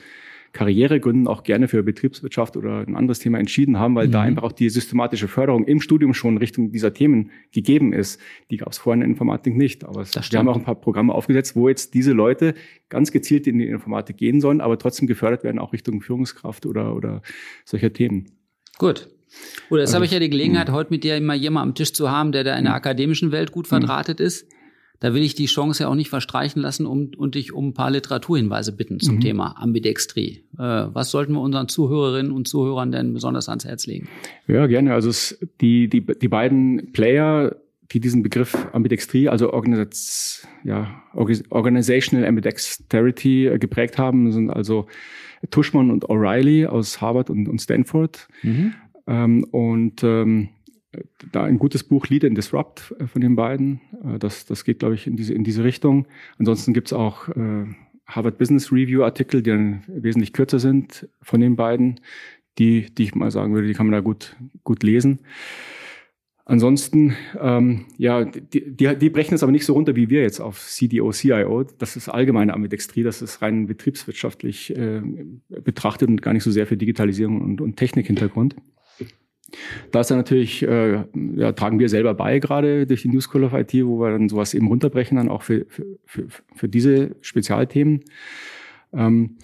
Karrieregründen 0.53 1.27
auch 1.27 1.43
gerne 1.43 1.69
für 1.69 1.83
Betriebswirtschaft 1.83 2.57
oder 2.57 2.79
ein 2.87 2.97
anderes 2.97 3.19
Thema 3.19 3.39
entschieden 3.39 3.79
haben, 3.79 3.95
weil 3.95 4.09
mhm. 4.09 4.13
da 4.13 4.23
einfach 4.23 4.43
auch 4.43 4.53
die 4.53 4.71
systematische 4.71 5.29
Förderung 5.29 5.65
im 5.65 5.81
Studium 5.81 6.15
schon 6.15 6.39
Richtung 6.39 6.73
dieser 6.73 6.93
Themen 6.95 7.31
gegeben 7.53 7.93
ist. 7.93 8.21
Die 8.51 8.57
gab 8.57 8.71
es 8.71 8.79
vorher 8.79 8.95
in 8.95 9.01
der 9.01 9.09
Informatik 9.09 9.57
nicht. 9.57 9.85
Aber 9.85 10.01
es, 10.01 10.15
wir 10.15 10.39
haben 10.39 10.49
auch 10.49 10.57
ein 10.57 10.65
paar 10.65 10.75
Programme 10.75 11.13
aufgesetzt, 11.13 11.57
wo 11.57 11.69
jetzt 11.69 11.95
diese 11.95 12.13
Leute 12.13 12.55
ganz 12.89 13.13
gezielt 13.13 13.47
in 13.47 13.59
die 13.59 13.67
Informatik 13.67 14.17
gehen 14.17 14.41
sollen, 14.41 14.61
aber 14.61 14.79
trotzdem 14.79 15.07
gefördert 15.07 15.45
werden, 15.45 15.59
auch 15.59 15.73
Richtung 15.73 16.01
Führungskraft 16.01 16.67
oder, 16.67 16.95
oder 16.95 17.23
solcher 17.65 17.93
Themen. 17.93 18.33
Gut. 18.79 19.09
Oder 19.69 19.81
jetzt 19.83 19.91
also, 19.91 19.97
habe 19.97 20.07
ich 20.07 20.13
ja 20.13 20.21
die 20.21 20.31
Gelegenheit, 20.31 20.69
mh. 20.69 20.75
heute 20.75 20.91
mit 20.91 21.05
dir 21.05 21.17
immer 21.17 21.35
jemand 21.35 21.67
am 21.67 21.75
Tisch 21.75 21.93
zu 21.93 22.11
haben, 22.11 22.33
der 22.33 22.45
da 22.45 22.57
in 22.57 22.65
der 22.65 22.75
akademischen 22.75 23.31
Welt 23.33 23.53
gut 23.53 23.67
verdrahtet 23.67 24.21
ist 24.21 24.47
da 25.01 25.15
will 25.15 25.23
ich 25.23 25.35
die 25.35 25.47
Chance 25.47 25.85
ja 25.85 25.89
auch 25.89 25.95
nicht 25.95 26.11
verstreichen 26.11 26.61
lassen 26.61 26.87
um, 26.87 27.11
und 27.17 27.35
dich 27.35 27.53
um 27.53 27.69
ein 27.69 27.75
paar 27.75 27.91
Literaturhinweise 27.91 28.73
bitten 28.73 28.99
zum 28.99 29.17
mhm. 29.17 29.21
Thema 29.21 29.55
Ambidextrie. 29.59 30.45
Äh, 30.59 30.59
was 30.59 31.11
sollten 31.11 31.33
wir 31.35 31.41
unseren 31.41 31.69
Zuhörerinnen 31.69 32.33
und 32.33 32.49
Zuhörern 32.49 32.91
denn 32.91 33.13
besonders 33.13 33.49
ans 33.49 33.65
Herz 33.65 33.87
legen? 33.87 34.09
Ja, 34.47 34.67
gerne. 34.67 34.95
Also 34.95 35.09
es, 35.09 35.39
die, 35.61 35.89
die, 35.89 36.05
die 36.05 36.29
beiden 36.29 36.93
Player, 36.93 37.57
die 37.93 38.01
diesen 38.01 38.23
Begriff 38.23 38.57
Ambidextrie, 38.73 39.29
also 39.29 39.53
Organis 39.53 40.47
ja, 40.65 41.03
Organizational 41.15 42.27
Ambidexterity 42.27 43.47
äh, 43.47 43.59
geprägt 43.59 43.99
haben, 43.99 44.33
sind 44.33 44.51
also 44.51 44.87
Tushman 45.51 45.93
und 45.93 46.07
O'Reilly 46.07 46.67
aus 46.67 47.01
Harvard 47.01 47.31
und, 47.31 47.49
und 47.49 47.61
Stanford. 47.61 48.27
Mhm. 48.43 48.75
Ähm, 49.07 49.45
und 49.45 50.03
ähm, 50.03 50.49
da 51.33 51.45
ein 51.45 51.59
gutes 51.59 51.85
Buch 51.85 52.07
Lead 52.09 52.25
and 52.25 52.37
Disrupt 52.37 52.95
äh, 52.99 53.07
von 53.07 53.21
den 53.21 53.37
beiden. 53.37 53.81
Äh, 54.05 54.19
das, 54.19 54.47
das 54.47 54.65
geht, 54.65 54.81
glaube 54.81 54.95
ich, 54.95 55.07
in 55.07 55.17
diese, 55.17 55.35
in 55.35 55.45
diese 55.45 55.65
Richtung. 55.65 56.07
Ansonsten 56.39 56.73
gibt 56.73 56.89
es 56.89 56.93
auch 56.93 57.29
äh, 57.29 57.67
Harvard 58.07 58.39
Business 58.39 58.73
Review 58.73 59.03
Artikel, 59.03 59.43
die 59.43 59.51
dann 59.51 59.83
wesentlich 59.87 60.33
kürzer 60.33 60.59
sind 60.59 61.09
von 61.21 61.41
den 61.41 61.57
beiden, 61.57 62.01
die, 62.59 62.87
die 62.95 63.05
ich 63.05 63.15
mal 63.15 63.31
sagen 63.31 63.55
würde, 63.55 63.69
die 63.69 63.75
kann 63.75 63.87
man 63.87 63.93
da 63.93 64.01
gut, 64.01 64.37
gut 64.65 64.83
lesen. 64.83 65.21
Ansonsten, 66.47 67.15
ähm, 67.39 67.85
ja, 67.99 68.25
die, 68.25 68.75
die, 68.75 68.97
die 68.97 69.11
brechen 69.11 69.35
es 69.35 69.43
aber 69.43 69.53
nicht 69.53 69.67
so 69.67 69.75
runter 69.75 69.95
wie 69.97 70.09
wir 70.09 70.23
jetzt 70.23 70.41
auf 70.41 70.67
CDO, 70.67 71.13
CIO. 71.13 71.65
Das 71.77 71.95
ist 71.95 72.09
allgemeine 72.09 72.55
Ambidextrie, 72.55 73.03
das 73.03 73.21
ist 73.21 73.43
rein 73.43 73.67
betriebswirtschaftlich 73.67 74.75
äh, 74.75 75.03
betrachtet 75.51 76.09
und 76.09 76.23
gar 76.23 76.33
nicht 76.33 76.45
so 76.45 76.51
sehr 76.51 76.67
für 76.67 76.79
Digitalisierung 76.79 77.43
und, 77.43 77.61
und 77.61 77.77
Technik-Hintergrund. 77.77 78.57
Da 79.91 80.01
ist 80.01 80.11
dann 80.11 80.19
natürlich, 80.19 80.63
äh, 80.63 81.05
ja, 81.37 81.53
tragen 81.53 81.79
wir 81.79 81.89
selber 81.89 82.15
bei, 82.15 82.39
gerade 82.39 82.87
durch 82.87 83.03
die 83.03 83.09
New 83.09 83.21
School 83.21 83.45
of 83.45 83.55
IT, 83.55 83.73
wo 83.85 84.01
wir 84.01 84.11
dann 84.11 84.29
sowas 84.29 84.55
eben 84.55 84.67
runterbrechen, 84.69 85.17
dann 85.17 85.29
auch 85.29 85.43
für, 85.43 85.67
für, 86.05 86.27
für, 86.55 86.69
diese 86.69 87.17
Spezialthemen. 87.23 88.05
Ähm, 88.93 89.39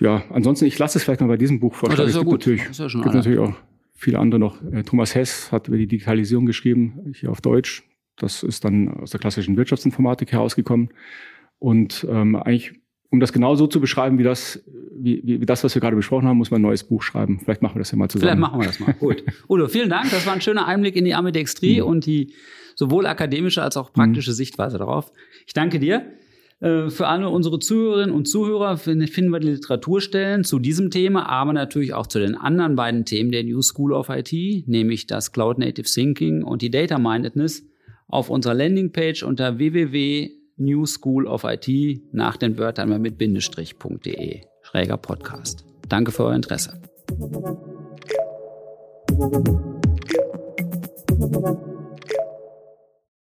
ja, 0.00 0.24
ansonsten, 0.30 0.66
ich 0.66 0.78
lasse 0.78 0.98
es 0.98 1.04
vielleicht 1.04 1.20
mal 1.20 1.28
bei 1.28 1.36
diesem 1.36 1.60
Buch 1.60 1.74
vorstellen. 1.74 2.00
Oh, 2.00 2.04
das 2.04 2.14
ist 2.14 2.16
ja 2.16 2.24
gut. 2.24 2.40
Natürlich, 2.40 2.62
das 2.62 2.70
ist 2.72 2.78
ja 2.78 2.88
schon 2.88 3.02
gibt 3.02 3.14
natürlich 3.14 3.38
auch 3.38 3.54
viele 3.94 4.18
andere 4.18 4.38
noch. 4.38 4.62
Äh, 4.70 4.82
Thomas 4.82 5.14
Hess 5.14 5.50
hat 5.50 5.68
über 5.68 5.78
die 5.78 5.86
Digitalisierung 5.86 6.44
geschrieben, 6.44 7.12
hier 7.14 7.30
auf 7.30 7.40
Deutsch. 7.40 7.84
Das 8.16 8.42
ist 8.42 8.64
dann 8.64 8.88
aus 8.88 9.10
der 9.10 9.20
klassischen 9.20 9.56
Wirtschaftsinformatik 9.56 10.32
herausgekommen. 10.32 10.90
Und 11.58 12.06
ähm, 12.10 12.36
eigentlich 12.36 12.81
um 13.12 13.20
das 13.20 13.34
genau 13.34 13.54
so 13.54 13.66
zu 13.66 13.78
beschreiben, 13.78 14.18
wie 14.18 14.22
das, 14.22 14.64
wie, 14.90 15.20
wie, 15.22 15.44
das, 15.44 15.62
was 15.62 15.74
wir 15.74 15.80
gerade 15.80 15.94
besprochen 15.94 16.26
haben, 16.26 16.38
muss 16.38 16.50
man 16.50 16.60
ein 16.60 16.62
neues 16.62 16.82
Buch 16.82 17.02
schreiben. 17.02 17.40
Vielleicht 17.44 17.60
machen 17.60 17.74
wir 17.74 17.80
das 17.80 17.90
ja 17.90 17.98
mal 17.98 18.08
zusammen. 18.08 18.28
Vielleicht 18.28 18.40
machen 18.40 18.60
wir 18.60 18.66
das 18.66 18.80
mal. 18.80 18.94
Gut. 18.94 19.22
Udo, 19.50 19.68
vielen 19.68 19.90
Dank. 19.90 20.10
Das 20.10 20.24
war 20.26 20.32
ein 20.32 20.40
schöner 20.40 20.66
Einblick 20.66 20.96
in 20.96 21.04
die 21.04 21.14
Ambidextrie 21.14 21.82
mhm. 21.82 21.86
und 21.86 22.06
die 22.06 22.32
sowohl 22.74 23.06
akademische 23.06 23.62
als 23.62 23.76
auch 23.76 23.92
praktische 23.92 24.30
mhm. 24.30 24.36
Sichtweise 24.36 24.78
darauf. 24.78 25.12
Ich 25.46 25.52
danke 25.52 25.78
dir. 25.78 26.06
Äh, 26.60 26.88
für 26.88 27.06
alle 27.06 27.28
unsere 27.28 27.58
Zuhörerinnen 27.58 28.14
und 28.14 28.28
Zuhörer 28.28 28.78
finden 28.78 29.30
wir 29.30 29.40
die 29.40 29.50
Literaturstellen 29.50 30.42
zu 30.42 30.58
diesem 30.58 30.90
Thema, 30.90 31.28
aber 31.28 31.52
natürlich 31.52 31.92
auch 31.92 32.06
zu 32.06 32.18
den 32.18 32.34
anderen 32.34 32.76
beiden 32.76 33.04
Themen 33.04 33.30
der 33.30 33.44
New 33.44 33.60
School 33.60 33.92
of 33.92 34.08
IT, 34.08 34.32
nämlich 34.66 35.06
das 35.06 35.32
Cloud 35.32 35.58
Native 35.58 35.86
Thinking 35.86 36.42
und 36.42 36.62
die 36.62 36.70
Data 36.70 36.98
Mindedness 36.98 37.62
auf 38.08 38.30
unserer 38.30 38.54
Landingpage 38.54 39.22
unter 39.22 39.58
www 39.58 40.30
New 40.62 40.86
School 40.86 41.26
of 41.26 41.44
IT 41.44 41.68
nach 42.12 42.36
den 42.36 42.58
Wörtern 42.58 42.88
mal 42.88 42.98
mit 42.98 43.18
bindestrich.de. 43.18 44.42
Schräger 44.62 44.96
Podcast. 44.96 45.64
Danke 45.88 46.12
für 46.12 46.24
euer 46.24 46.36
Interesse. 46.36 46.80